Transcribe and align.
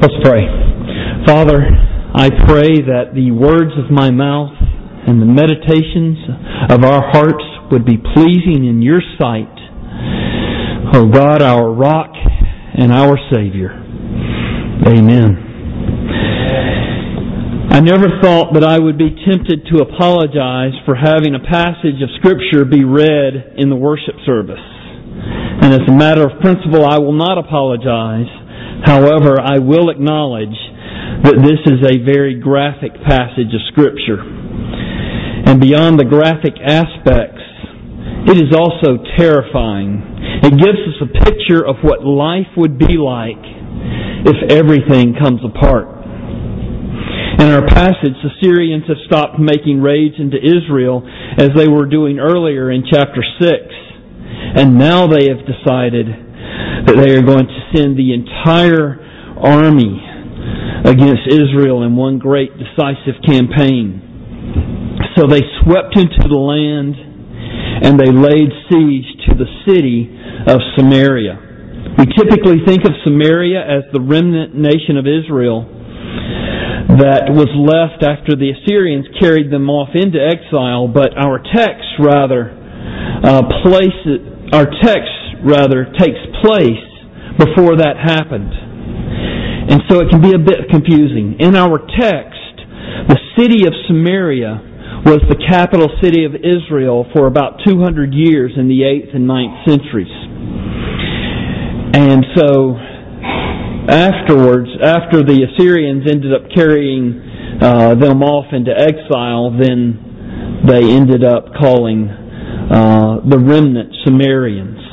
Let's 0.00 0.16
pray. 0.24 0.40
Father, 1.26 1.60
I 1.60 2.32
pray 2.48 2.80
that 2.88 3.12
the 3.12 3.36
words 3.36 3.76
of 3.76 3.92
my 3.92 4.10
mouth 4.10 4.56
and 5.04 5.20
the 5.20 5.28
meditations 5.28 6.16
of 6.72 6.88
our 6.88 7.04
hearts 7.12 7.44
would 7.68 7.84
be 7.84 8.00
pleasing 8.00 8.64
in 8.64 8.80
your 8.80 9.04
sight. 9.20 9.52
O 10.96 11.04
oh 11.04 11.06
God, 11.12 11.42
our 11.42 11.68
rock 11.68 12.16
and 12.16 12.90
our 12.90 13.20
Savior. 13.28 13.76
Amen. 14.88 15.36
I 17.68 17.80
never 17.80 18.08
thought 18.24 18.54
that 18.54 18.64
I 18.64 18.78
would 18.78 18.96
be 18.96 19.12
tempted 19.28 19.68
to 19.68 19.84
apologize 19.84 20.72
for 20.88 20.96
having 20.96 21.36
a 21.36 21.44
passage 21.44 22.00
of 22.00 22.08
Scripture 22.16 22.64
be 22.64 22.88
read 22.88 23.52
in 23.60 23.68
the 23.68 23.76
worship 23.76 24.16
service. 24.24 24.64
And 25.60 25.74
as 25.76 25.84
a 25.86 25.92
matter 25.92 26.24
of 26.24 26.40
principle, 26.40 26.88
I 26.88 26.96
will 26.96 27.12
not 27.12 27.36
apologize 27.36 28.39
However, 28.84 29.40
I 29.40 29.58
will 29.58 29.90
acknowledge 29.90 30.56
that 31.22 31.36
this 31.44 31.60
is 31.68 31.84
a 31.84 32.00
very 32.04 32.40
graphic 32.40 32.94
passage 33.04 33.52
of 33.52 33.60
Scripture. 33.68 34.20
And 34.20 35.60
beyond 35.60 35.98
the 35.98 36.08
graphic 36.08 36.56
aspects, 36.62 37.42
it 38.28 38.36
is 38.36 38.52
also 38.56 39.02
terrifying. 39.16 40.00
It 40.44 40.52
gives 40.56 40.80
us 40.80 40.98
a 41.00 41.10
picture 41.24 41.64
of 41.64 41.76
what 41.82 42.04
life 42.04 42.48
would 42.56 42.78
be 42.78 42.96
like 42.96 43.40
if 44.24 44.50
everything 44.52 45.16
comes 45.16 45.40
apart. 45.44 46.00
In 47.40 47.48
our 47.48 47.66
passage, 47.66 48.16
the 48.20 48.32
Syrians 48.42 48.84
have 48.88 49.00
stopped 49.06 49.38
making 49.40 49.80
raids 49.80 50.16
into 50.18 50.36
Israel 50.36 51.02
as 51.38 51.50
they 51.56 51.68
were 51.68 51.86
doing 51.86 52.18
earlier 52.18 52.70
in 52.70 52.84
chapter 52.84 53.24
6. 53.40 53.50
And 54.56 54.78
now 54.78 55.06
they 55.06 55.28
have 55.28 55.44
decided 55.48 56.29
that 56.86 56.96
they 56.96 57.12
are 57.14 57.22
going 57.22 57.46
to 57.46 57.60
send 57.74 57.96
the 57.96 58.14
entire 58.14 58.98
army 59.40 60.00
against 60.84 61.28
Israel 61.28 61.82
in 61.84 61.96
one 61.96 62.18
great 62.18 62.50
decisive 62.56 63.20
campaign. 63.26 64.00
So 65.16 65.26
they 65.26 65.42
swept 65.62 65.96
into 65.96 66.24
the 66.28 66.40
land 66.40 66.96
and 67.82 67.98
they 67.98 68.12
laid 68.12 68.48
siege 68.68 69.08
to 69.28 69.34
the 69.36 69.48
city 69.66 70.08
of 70.46 70.60
Samaria. 70.76 71.50
We 71.98 72.06
typically 72.16 72.64
think 72.64 72.84
of 72.84 72.92
Samaria 73.04 73.60
as 73.60 73.84
the 73.92 74.00
remnant 74.00 74.54
nation 74.54 74.96
of 74.96 75.04
Israel 75.04 75.68
that 77.00 77.30
was 77.32 77.48
left 77.54 78.02
after 78.04 78.36
the 78.36 78.52
Assyrians 78.52 79.06
carried 79.20 79.52
them 79.52 79.68
off 79.70 79.94
into 79.94 80.18
exile, 80.18 80.88
but 80.88 81.16
our 81.16 81.38
text 81.38 81.86
rather 82.00 82.50
uh, 83.22 83.42
places, 83.62 84.20
our 84.52 84.66
text 84.82 85.19
rather 85.44 85.84
takes 85.98 86.20
place 86.42 86.84
before 87.38 87.76
that 87.80 87.96
happened. 87.96 88.52
And 89.70 89.82
so 89.88 90.00
it 90.00 90.10
can 90.10 90.20
be 90.20 90.34
a 90.34 90.38
bit 90.38 90.68
confusing. 90.70 91.36
In 91.38 91.54
our 91.54 91.78
text, 91.78 92.56
the 93.08 93.18
city 93.38 93.66
of 93.66 93.72
Samaria 93.86 95.02
was 95.06 95.20
the 95.28 95.38
capital 95.48 95.88
city 96.02 96.24
of 96.24 96.34
Israel 96.34 97.06
for 97.14 97.26
about 97.26 97.60
200 97.64 98.12
years 98.12 98.52
in 98.56 98.68
the 98.68 98.82
8th 98.82 99.16
and 99.16 99.24
9th 99.28 99.68
centuries. 99.68 100.12
And 101.94 102.24
so 102.36 102.76
afterwards, 103.88 104.68
after 104.82 105.22
the 105.22 105.46
Assyrians 105.48 106.04
ended 106.10 106.34
up 106.34 106.50
carrying 106.54 107.58
uh, 107.62 107.94
them 107.94 108.22
off 108.22 108.52
into 108.52 108.72
exile, 108.72 109.56
then 109.56 110.66
they 110.66 110.90
ended 110.90 111.24
up 111.24 111.54
calling 111.58 112.08
uh, 112.08 113.20
the 113.28 113.38
remnant 113.38 113.94
Sumerians 114.04 114.89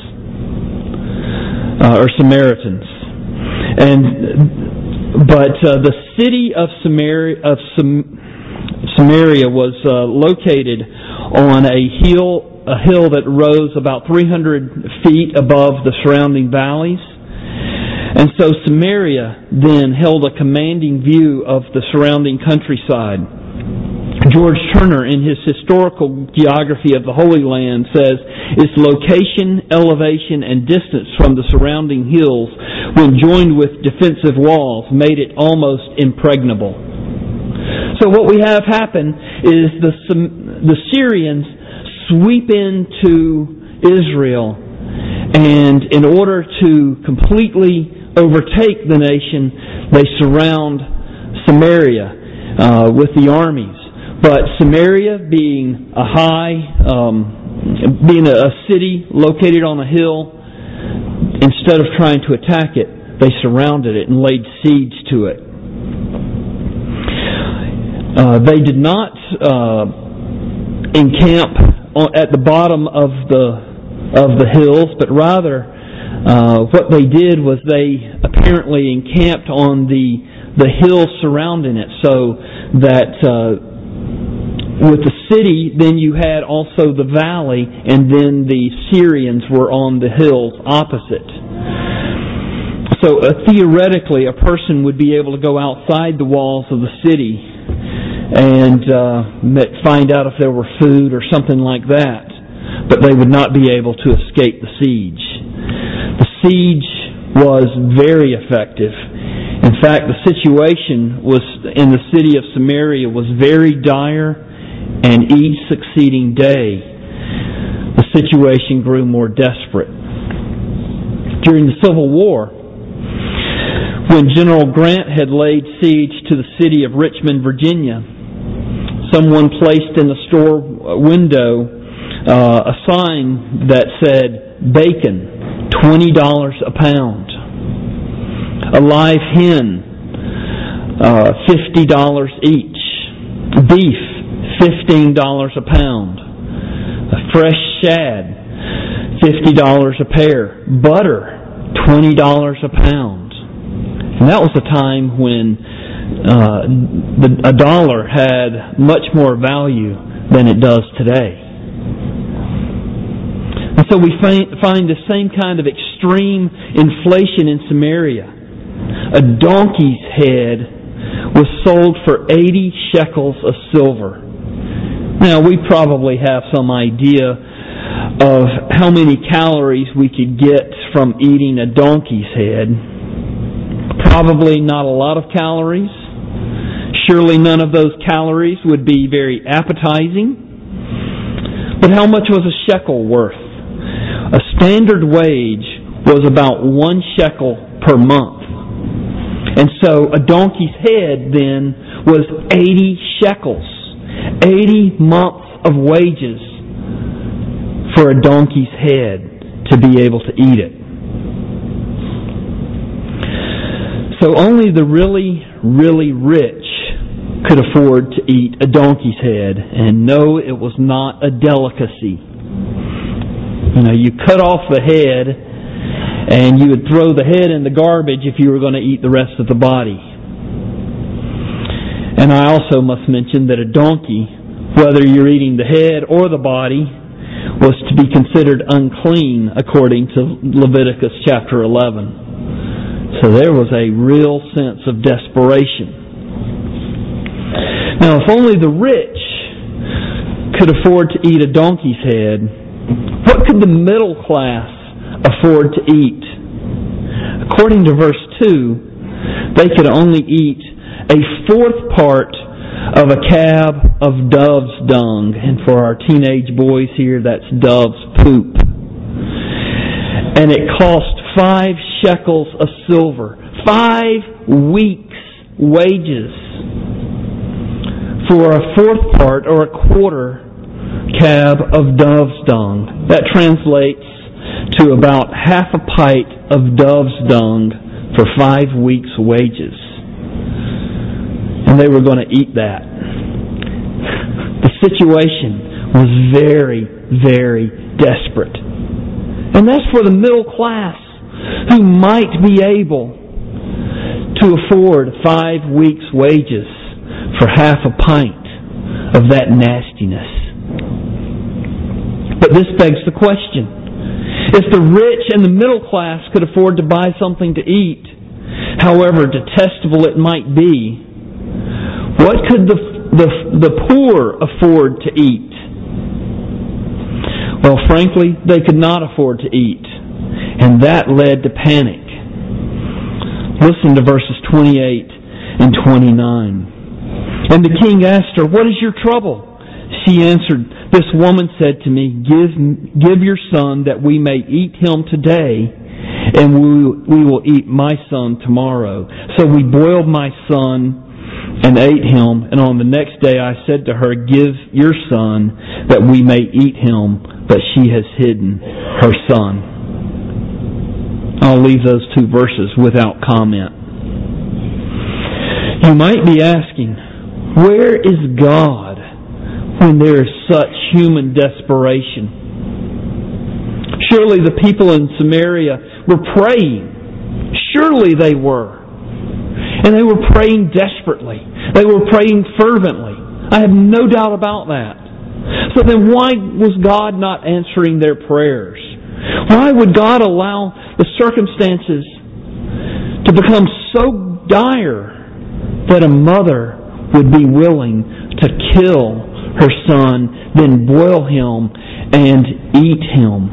uh, 1.80 1.98
or 1.98 2.08
Samaritans. 2.18 2.84
And 3.78 5.26
but 5.26 5.56
uh, 5.64 5.78
the 5.82 5.94
city 6.18 6.52
of 6.54 6.68
Samaria 6.82 7.42
of 7.42 7.58
Sam, 7.76 8.18
Samaria 8.96 9.48
was 9.48 9.74
uh, 9.84 10.04
located 10.04 10.82
on 11.34 11.64
a 11.64 11.78
hill 12.02 12.58
a 12.68 12.76
hill 12.84 13.08
that 13.10 13.24
rose 13.24 13.72
about 13.76 14.06
300 14.06 14.84
feet 15.02 15.32
above 15.38 15.84
the 15.88 15.92
surrounding 16.04 16.50
valleys. 16.50 17.00
And 17.00 18.28
so 18.38 18.52
Samaria 18.66 19.48
then 19.52 19.92
held 19.92 20.26
a 20.26 20.36
commanding 20.36 21.00
view 21.00 21.44
of 21.46 21.62
the 21.72 21.80
surrounding 21.92 22.38
countryside. 22.38 23.37
George 24.32 24.58
Turner, 24.74 25.06
in 25.06 25.22
his 25.22 25.38
historical 25.46 26.26
geography 26.34 26.96
of 26.96 27.04
the 27.04 27.12
Holy 27.12 27.44
Land, 27.44 27.86
says 27.94 28.18
its 28.58 28.74
location, 28.76 29.70
elevation, 29.70 30.42
and 30.42 30.66
distance 30.66 31.08
from 31.16 31.34
the 31.36 31.46
surrounding 31.50 32.10
hills, 32.10 32.50
when 32.96 33.16
joined 33.20 33.56
with 33.56 33.80
defensive 33.84 34.36
walls, 34.36 34.86
made 34.90 35.18
it 35.18 35.32
almost 35.36 35.96
impregnable. 35.98 36.74
So 38.00 38.08
what 38.10 38.26
we 38.26 38.40
have 38.40 38.64
happen 38.66 39.14
is 39.44 39.70
the, 39.80 39.92
the 40.66 40.78
Syrians 40.92 41.46
sweep 42.10 42.50
into 42.50 43.54
Israel, 43.86 44.58
and 45.34 45.84
in 45.92 46.04
order 46.04 46.42
to 46.42 46.96
completely 47.04 47.92
overtake 48.16 48.88
the 48.88 48.98
nation, 48.98 49.88
they 49.92 50.04
surround 50.18 50.80
Samaria 51.46 52.56
uh, 52.58 52.90
with 52.90 53.14
the 53.14 53.30
armies. 53.30 53.77
But 54.20 54.40
Samaria, 54.58 55.18
being 55.30 55.92
a 55.94 56.04
high, 56.04 56.54
um, 56.90 58.04
being 58.06 58.26
a, 58.26 58.50
city 58.68 59.06
located 59.10 59.62
on 59.62 59.78
a 59.78 59.86
hill, 59.86 60.34
instead 61.40 61.80
of 61.80 61.86
trying 61.96 62.20
to 62.26 62.34
attack 62.34 62.76
it, 62.76 62.88
they 63.20 63.30
surrounded 63.42 63.96
it 63.96 64.08
and 64.08 64.20
laid 64.20 64.42
siege 64.62 64.92
to 65.10 65.26
it. 65.26 65.38
Uh, 68.18 68.38
they 68.40 68.58
did 68.58 68.76
not 68.76 69.12
uh, 69.40 69.86
encamp 70.98 71.56
at 72.14 72.32
the 72.32 72.38
bottom 72.38 72.88
of 72.88 73.10
the 73.30 73.68
of 74.08 74.38
the 74.38 74.48
hills, 74.52 74.96
but 74.98 75.10
rather 75.10 75.62
uh, 76.26 76.64
what 76.72 76.90
they 76.90 77.02
did 77.02 77.38
was 77.38 77.58
they 77.68 78.02
apparently 78.24 78.90
encamped 78.92 79.48
on 79.48 79.86
the 79.86 80.18
the 80.56 80.68
hills 80.80 81.08
surrounding 81.22 81.76
it, 81.76 81.88
so 82.02 82.34
that 82.82 83.14
uh, 83.22 83.67
with 84.80 85.02
the 85.02 85.14
city, 85.26 85.74
then 85.76 85.98
you 85.98 86.14
had 86.14 86.46
also 86.46 86.94
the 86.94 87.06
valley, 87.06 87.66
and 87.66 88.06
then 88.06 88.46
the 88.46 88.70
Syrians 88.94 89.42
were 89.50 89.70
on 89.74 89.98
the 89.98 90.06
hills 90.06 90.54
opposite. 90.62 91.26
So 93.02 93.18
uh, 93.18 93.46
theoretically, 93.46 94.26
a 94.26 94.34
person 94.34 94.84
would 94.84 94.98
be 94.98 95.18
able 95.18 95.34
to 95.34 95.42
go 95.42 95.58
outside 95.58 96.18
the 96.18 96.24
walls 96.24 96.66
of 96.70 96.78
the 96.78 96.90
city 97.02 97.38
and 97.38 98.82
uh, 98.86 99.82
find 99.82 100.10
out 100.10 100.26
if 100.26 100.34
there 100.38 100.50
were 100.50 100.66
food 100.80 101.12
or 101.14 101.22
something 101.30 101.58
like 101.58 101.86
that, 101.88 102.26
but 102.88 103.02
they 103.02 103.14
would 103.14 103.30
not 103.30 103.54
be 103.54 103.70
able 103.70 103.94
to 103.94 104.08
escape 104.14 104.60
the 104.60 104.70
siege. 104.82 105.24
The 106.22 106.28
siege 106.42 106.90
was 107.34 107.66
very 107.98 108.34
effective. 108.34 108.94
In 109.62 109.74
fact, 109.82 110.06
the 110.06 110.18
situation 110.26 111.22
was 111.22 111.42
in 111.74 111.90
the 111.90 112.02
city 112.14 112.38
of 112.38 112.44
Samaria 112.54 113.08
was 113.08 113.26
very 113.38 113.74
dire 113.74 114.47
and 115.04 115.30
each 115.32 115.58
succeeding 115.68 116.34
day, 116.34 116.82
the 117.96 118.04
situation 118.14 118.82
grew 118.82 119.04
more 119.04 119.28
desperate. 119.28 119.88
During 121.42 121.66
the 121.66 121.76
Civil 121.82 122.08
War, 122.10 122.46
when 124.08 124.34
General 124.34 124.72
Grant 124.72 125.08
had 125.08 125.28
laid 125.28 125.64
siege 125.82 126.12
to 126.30 126.36
the 126.36 126.44
city 126.60 126.84
of 126.84 126.92
Richmond, 126.94 127.42
Virginia, 127.44 128.00
someone 129.12 129.50
placed 129.60 129.96
in 129.96 130.08
the 130.08 130.16
store 130.28 130.60
window 130.98 131.78
uh, 132.26 132.72
a 132.72 132.74
sign 132.88 133.68
that 133.68 133.86
said, 134.02 134.72
Bacon, 134.72 135.70
$20 135.70 136.52
a 136.66 136.70
pound. 136.72 137.30
A 138.74 138.80
live 138.80 139.22
hen, 139.34 139.84
uh, 141.00 141.32
$50 141.48 142.28
each. 142.44 142.76
Beef, 143.68 144.17
$15 144.60 145.56
a 145.56 145.62
pound. 145.62 146.18
A 146.18 147.32
fresh 147.32 147.58
shad, 147.82 148.24
$50 149.22 150.00
a 150.00 150.04
pair. 150.04 150.64
Butter, 150.82 151.72
$20 151.86 152.64
a 152.64 152.68
pound. 152.68 153.32
And 154.20 154.28
that 154.28 154.40
was 154.40 154.50
a 154.56 154.66
time 154.74 155.18
when 155.18 155.56
uh, 156.26 156.66
the, 157.22 157.48
a 157.48 157.52
dollar 157.52 158.06
had 158.06 158.78
much 158.78 159.06
more 159.14 159.36
value 159.36 159.94
than 160.30 160.48
it 160.48 160.60
does 160.60 160.82
today. 160.98 161.38
And 163.78 163.86
so 163.88 163.96
we 163.96 164.10
find, 164.20 164.58
find 164.60 164.90
the 164.90 164.98
same 165.08 165.30
kind 165.30 165.60
of 165.60 165.66
extreme 165.66 166.50
inflation 166.74 167.46
in 167.46 167.60
Samaria. 167.68 168.26
A 169.14 169.22
donkey's 169.38 170.02
head 170.18 170.78
was 171.34 171.46
sold 171.64 171.96
for 172.04 172.26
80 172.30 172.72
shekels 172.92 173.36
of 173.46 173.54
silver. 173.72 174.27
Now, 175.20 175.40
we 175.40 175.58
probably 175.68 176.16
have 176.16 176.44
some 176.54 176.70
idea 176.70 177.30
of 178.20 178.44
how 178.70 178.90
many 178.90 179.16
calories 179.30 179.86
we 179.96 180.08
could 180.08 180.38
get 180.38 180.70
from 180.92 181.14
eating 181.20 181.58
a 181.58 181.66
donkey's 181.66 182.26
head. 182.34 182.68
Probably 184.10 184.60
not 184.60 184.84
a 184.84 184.94
lot 184.94 185.18
of 185.18 185.24
calories. 185.34 185.90
Surely 187.08 187.38
none 187.38 187.60
of 187.60 187.72
those 187.72 187.92
calories 188.06 188.58
would 188.64 188.84
be 188.84 189.08
very 189.10 189.42
appetizing. 189.46 190.44
But 191.80 191.90
how 191.90 192.06
much 192.06 192.28
was 192.28 192.46
a 192.46 192.70
shekel 192.70 193.06
worth? 193.06 193.34
A 193.34 194.40
standard 194.56 195.02
wage 195.02 195.66
was 196.06 196.22
about 196.26 196.62
one 196.62 197.02
shekel 197.16 197.56
per 197.86 197.96
month. 197.96 198.42
And 199.58 199.70
so 199.82 200.12
a 200.12 200.18
donkey's 200.18 200.74
head 200.78 201.32
then 201.32 201.74
was 202.06 202.24
80 202.52 202.98
shekels. 203.20 203.77
80 204.42 204.96
months 205.00 205.46
of 205.64 205.74
wages 205.74 206.40
for 207.96 208.10
a 208.10 208.20
donkey's 208.20 208.72
head 208.78 209.66
to 209.70 209.76
be 209.76 210.02
able 210.02 210.20
to 210.20 210.32
eat 210.36 210.58
it. 210.58 210.72
So 214.20 214.36
only 214.36 214.72
the 214.72 214.84
really, 214.84 215.44
really 215.62 216.12
rich 216.12 216.64
could 217.46 217.58
afford 217.58 218.10
to 218.12 218.22
eat 218.26 218.56
a 218.60 218.66
donkey's 218.66 219.18
head. 219.22 219.56
And 219.58 220.06
no, 220.06 220.38
it 220.38 220.52
was 220.58 220.74
not 220.78 221.22
a 221.22 221.30
delicacy. 221.30 222.18
You 223.76 223.82
know, 223.82 223.92
you 223.94 224.10
cut 224.26 224.40
off 224.40 224.66
the 224.72 224.82
head 224.82 225.28
and 226.30 226.58
you 226.58 226.70
would 226.70 226.84
throw 226.90 227.14
the 227.14 227.24
head 227.24 227.50
in 227.50 227.62
the 227.62 227.70
garbage 227.70 228.20
if 228.24 228.34
you 228.38 228.50
were 228.50 228.58
going 228.58 228.74
to 228.74 228.80
eat 228.80 229.02
the 229.02 229.10
rest 229.10 229.38
of 229.38 229.46
the 229.46 229.54
body. 229.54 230.07
And 232.18 232.32
I 232.32 232.50
also 232.50 232.82
must 232.82 233.08
mention 233.08 233.46
that 233.46 233.62
a 233.62 233.64
donkey, 233.64 234.26
whether 234.74 235.06
you're 235.06 235.30
eating 235.30 235.56
the 235.56 235.62
head 235.62 236.02
or 236.02 236.28
the 236.28 236.42
body, 236.42 236.82
was 237.62 237.78
to 237.86 237.94
be 237.94 238.10
considered 238.10 238.62
unclean 238.66 239.54
according 239.54 240.10
to 240.18 240.42
Leviticus 240.42 241.14
chapter 241.26 241.62
11. 241.62 243.22
So 243.22 243.30
there 243.30 243.54
was 243.54 243.70
a 243.70 243.90
real 243.94 244.42
sense 244.58 244.82
of 244.90 245.02
desperation. 245.02 245.94
Now, 248.02 248.18
if 248.22 248.26
only 248.30 248.58
the 248.58 248.70
rich 248.70 249.18
could 250.58 250.74
afford 250.74 251.14
to 251.14 251.22
eat 251.22 251.42
a 251.42 251.50
donkey's 251.50 252.02
head, 252.02 252.42
what 253.30 253.46
could 253.46 253.62
the 253.62 253.70
middle 253.70 254.18
class 254.26 254.70
afford 255.22 255.74
to 255.74 255.82
eat? 255.86 256.22
According 257.46 257.86
to 257.86 257.94
verse 257.94 258.18
2, 258.42 259.54
they 259.54 259.70
could 259.74 259.86
only 259.86 260.22
eat 260.26 260.62
a 261.10 261.16
fourth 261.48 261.96
part 261.96 262.34
of 262.96 263.10
a 263.10 263.20
cab 263.28 263.74
of 264.00 264.30
dove's 264.30 264.76
dung. 264.86 265.34
And 265.36 265.60
for 265.64 265.84
our 265.84 265.94
teenage 265.94 266.56
boys 266.56 266.88
here, 266.96 267.22
that's 267.22 267.44
dove's 267.60 268.00
poop. 268.22 268.56
And 270.38 270.52
it 270.52 270.68
cost 270.78 271.18
five 271.36 271.74
shekels 272.04 272.48
of 272.60 272.68
silver. 272.88 273.36
Five 273.66 274.48
weeks' 274.48 275.14
wages 275.58 276.30
for 278.28 278.52
a 278.52 278.76
fourth 278.76 279.12
part 279.16 279.46
or 279.46 279.64
a 279.64 279.88
quarter 279.88 280.44
cab 281.18 281.58
of 281.72 281.96
dove's 281.96 282.44
dung. 282.46 283.06
That 283.08 283.24
translates 283.32 284.04
to 284.78 284.92
about 284.92 285.32
half 285.34 285.72
a 285.72 285.80
pint 285.96 286.28
of 286.52 286.76
dove's 286.76 287.16
dung 287.28 287.72
for 288.16 288.24
five 288.36 288.68
weeks' 288.76 289.16
wages. 289.18 289.87
And 291.68 291.78
they 291.78 291.88
were 291.88 292.00
going 292.00 292.18
to 292.18 292.28
eat 292.32 292.54
that. 292.54 292.82
The 294.64 294.72
situation 294.80 295.92
was 295.92 296.08
very, 296.32 296.84
very 297.22 297.68
desperate. 297.96 298.56
And 298.56 299.68
that's 299.68 299.84
for 299.92 300.02
the 300.02 300.10
middle 300.10 300.44
class 300.44 300.96
who 301.70 301.82
might 301.82 302.42
be 302.44 302.62
able 302.62 303.16
to 304.40 304.56
afford 304.56 305.08
five 305.24 305.68
weeks' 305.70 306.04
wages 306.12 306.66
for 307.38 307.48
half 307.48 307.78
a 307.84 307.90
pint 308.02 308.46
of 309.14 309.30
that 309.30 309.50
nastiness. 309.50 310.38
But 312.40 312.54
this 312.54 312.66
begs 312.78 313.02
the 313.04 313.12
question. 313.12 313.66
If 314.54 314.70
the 314.72 314.80
rich 314.80 315.26
and 315.34 315.44
the 315.44 315.50
middle 315.50 315.88
class 315.90 316.22
could 316.32 316.42
afford 316.42 316.76
to 316.76 316.82
buy 316.82 317.12
something 317.18 317.54
to 317.54 317.60
eat, 317.60 318.04
however 318.78 319.26
detestable 319.26 320.06
it 320.06 320.16
might 320.16 320.54
be, 320.54 321.04
what 322.18 322.36
could 322.50 322.66
the, 322.66 322.78
the, 323.14 323.28
the 323.68 323.72
poor 323.86 324.38
afford 324.42 325.00
to 325.06 325.10
eat? 325.14 325.50
Well, 327.62 327.78
frankly, 327.86 328.34
they 328.46 328.60
could 328.60 328.76
not 328.76 329.02
afford 329.02 329.40
to 329.40 329.50
eat. 329.54 329.84
And 330.60 330.82
that 330.82 331.08
led 331.08 331.42
to 331.42 331.50
panic. 331.50 332.02
Listen 333.60 333.94
to 333.96 334.02
verses 334.02 334.34
28 334.50 335.10
and 335.60 335.74
29. 335.84 336.78
And 337.50 337.64
the 337.64 337.78
king 337.80 338.04
asked 338.04 338.36
her, 338.36 338.46
What 338.46 338.66
is 338.66 338.74
your 338.80 338.94
trouble? 339.02 339.58
She 340.06 340.22
answered, 340.22 340.66
This 340.92 341.06
woman 341.14 341.48
said 341.60 341.82
to 341.84 341.90
me, 341.90 342.22
Give, 342.22 342.54
give 342.98 343.22
your 343.22 343.38
son 343.52 343.84
that 343.84 344.02
we 344.02 344.18
may 344.18 344.42
eat 344.46 344.76
him 344.76 345.04
today, 345.10 345.70
and 346.34 346.54
we, 346.54 347.16
we 347.16 347.24
will 347.24 347.42
eat 347.44 347.66
my 347.66 347.94
son 348.10 348.38
tomorrow. 348.44 349.08
So 349.36 349.46
we 349.46 349.62
boiled 349.62 350.06
my 350.06 350.30
son 350.48 351.07
and 351.62 351.78
ate 351.78 352.04
him, 352.04 352.44
and 352.50 352.60
on 352.60 352.78
the 352.78 352.84
next 352.84 353.20
day 353.20 353.38
I 353.38 353.54
said 353.66 353.86
to 353.86 353.94
her, 353.94 354.14
Give 354.14 354.54
your 354.72 354.94
son 355.10 355.86
that 355.88 356.00
we 356.00 356.22
may 356.22 356.40
eat 356.40 356.76
him, 356.76 357.46
but 357.48 357.58
she 357.74 357.90
has 357.90 358.04
hidden 358.16 358.58
her 359.02 359.12
son. 359.28 359.78
I'll 361.42 361.60
leave 361.60 361.84
those 361.84 362.06
two 362.16 362.26
verses 362.26 362.70
without 362.76 363.20
comment. 363.22 363.72
You 365.82 365.94
might 365.94 366.24
be 366.24 366.42
asking, 366.42 366.96
where 367.56 367.96
is 367.96 368.36
God 368.38 368.98
when 369.80 369.98
there 369.98 370.22
is 370.22 370.28
such 370.50 370.68
human 370.92 371.34
desperation? 371.34 372.34
Surely 374.10 374.38
the 374.38 374.56
people 374.62 374.92
in 374.92 375.08
Samaria 375.18 376.04
were 376.06 376.18
praying. 376.36 376.94
Surely 377.72 378.14
they 378.14 378.34
were. 378.34 378.87
And 379.84 379.94
they 379.94 380.02
were 380.02 380.18
praying 380.34 380.72
desperately. 380.74 381.38
They 381.74 381.84
were 381.84 382.08
praying 382.10 382.44
fervently. 382.58 383.14
I 383.50 383.60
have 383.60 383.70
no 383.70 384.08
doubt 384.08 384.34
about 384.34 384.66
that. 384.68 384.96
So 385.76 385.82
then 385.86 386.10
why 386.10 386.32
was 386.34 386.76
God 386.82 387.14
not 387.14 387.46
answering 387.46 387.98
their 387.98 388.14
prayers? 388.14 388.78
Why 389.48 389.72
would 389.72 389.94
God 389.94 390.20
allow 390.20 390.74
the 390.98 391.06
circumstances 391.18 392.04
to 393.26 393.32
become 393.32 393.66
so 393.94 394.44
dire 394.48 395.14
that 395.88 396.02
a 396.02 396.08
mother 396.08 396.76
would 397.14 397.30
be 397.32 397.44
willing 397.44 398.04
to 398.40 398.48
kill 398.74 399.24
her 399.58 399.68
son, 399.86 400.52
then 400.54 400.86
boil 400.86 401.26
him 401.26 401.70
and 402.12 402.46
eat 402.76 403.02
him. 403.14 403.50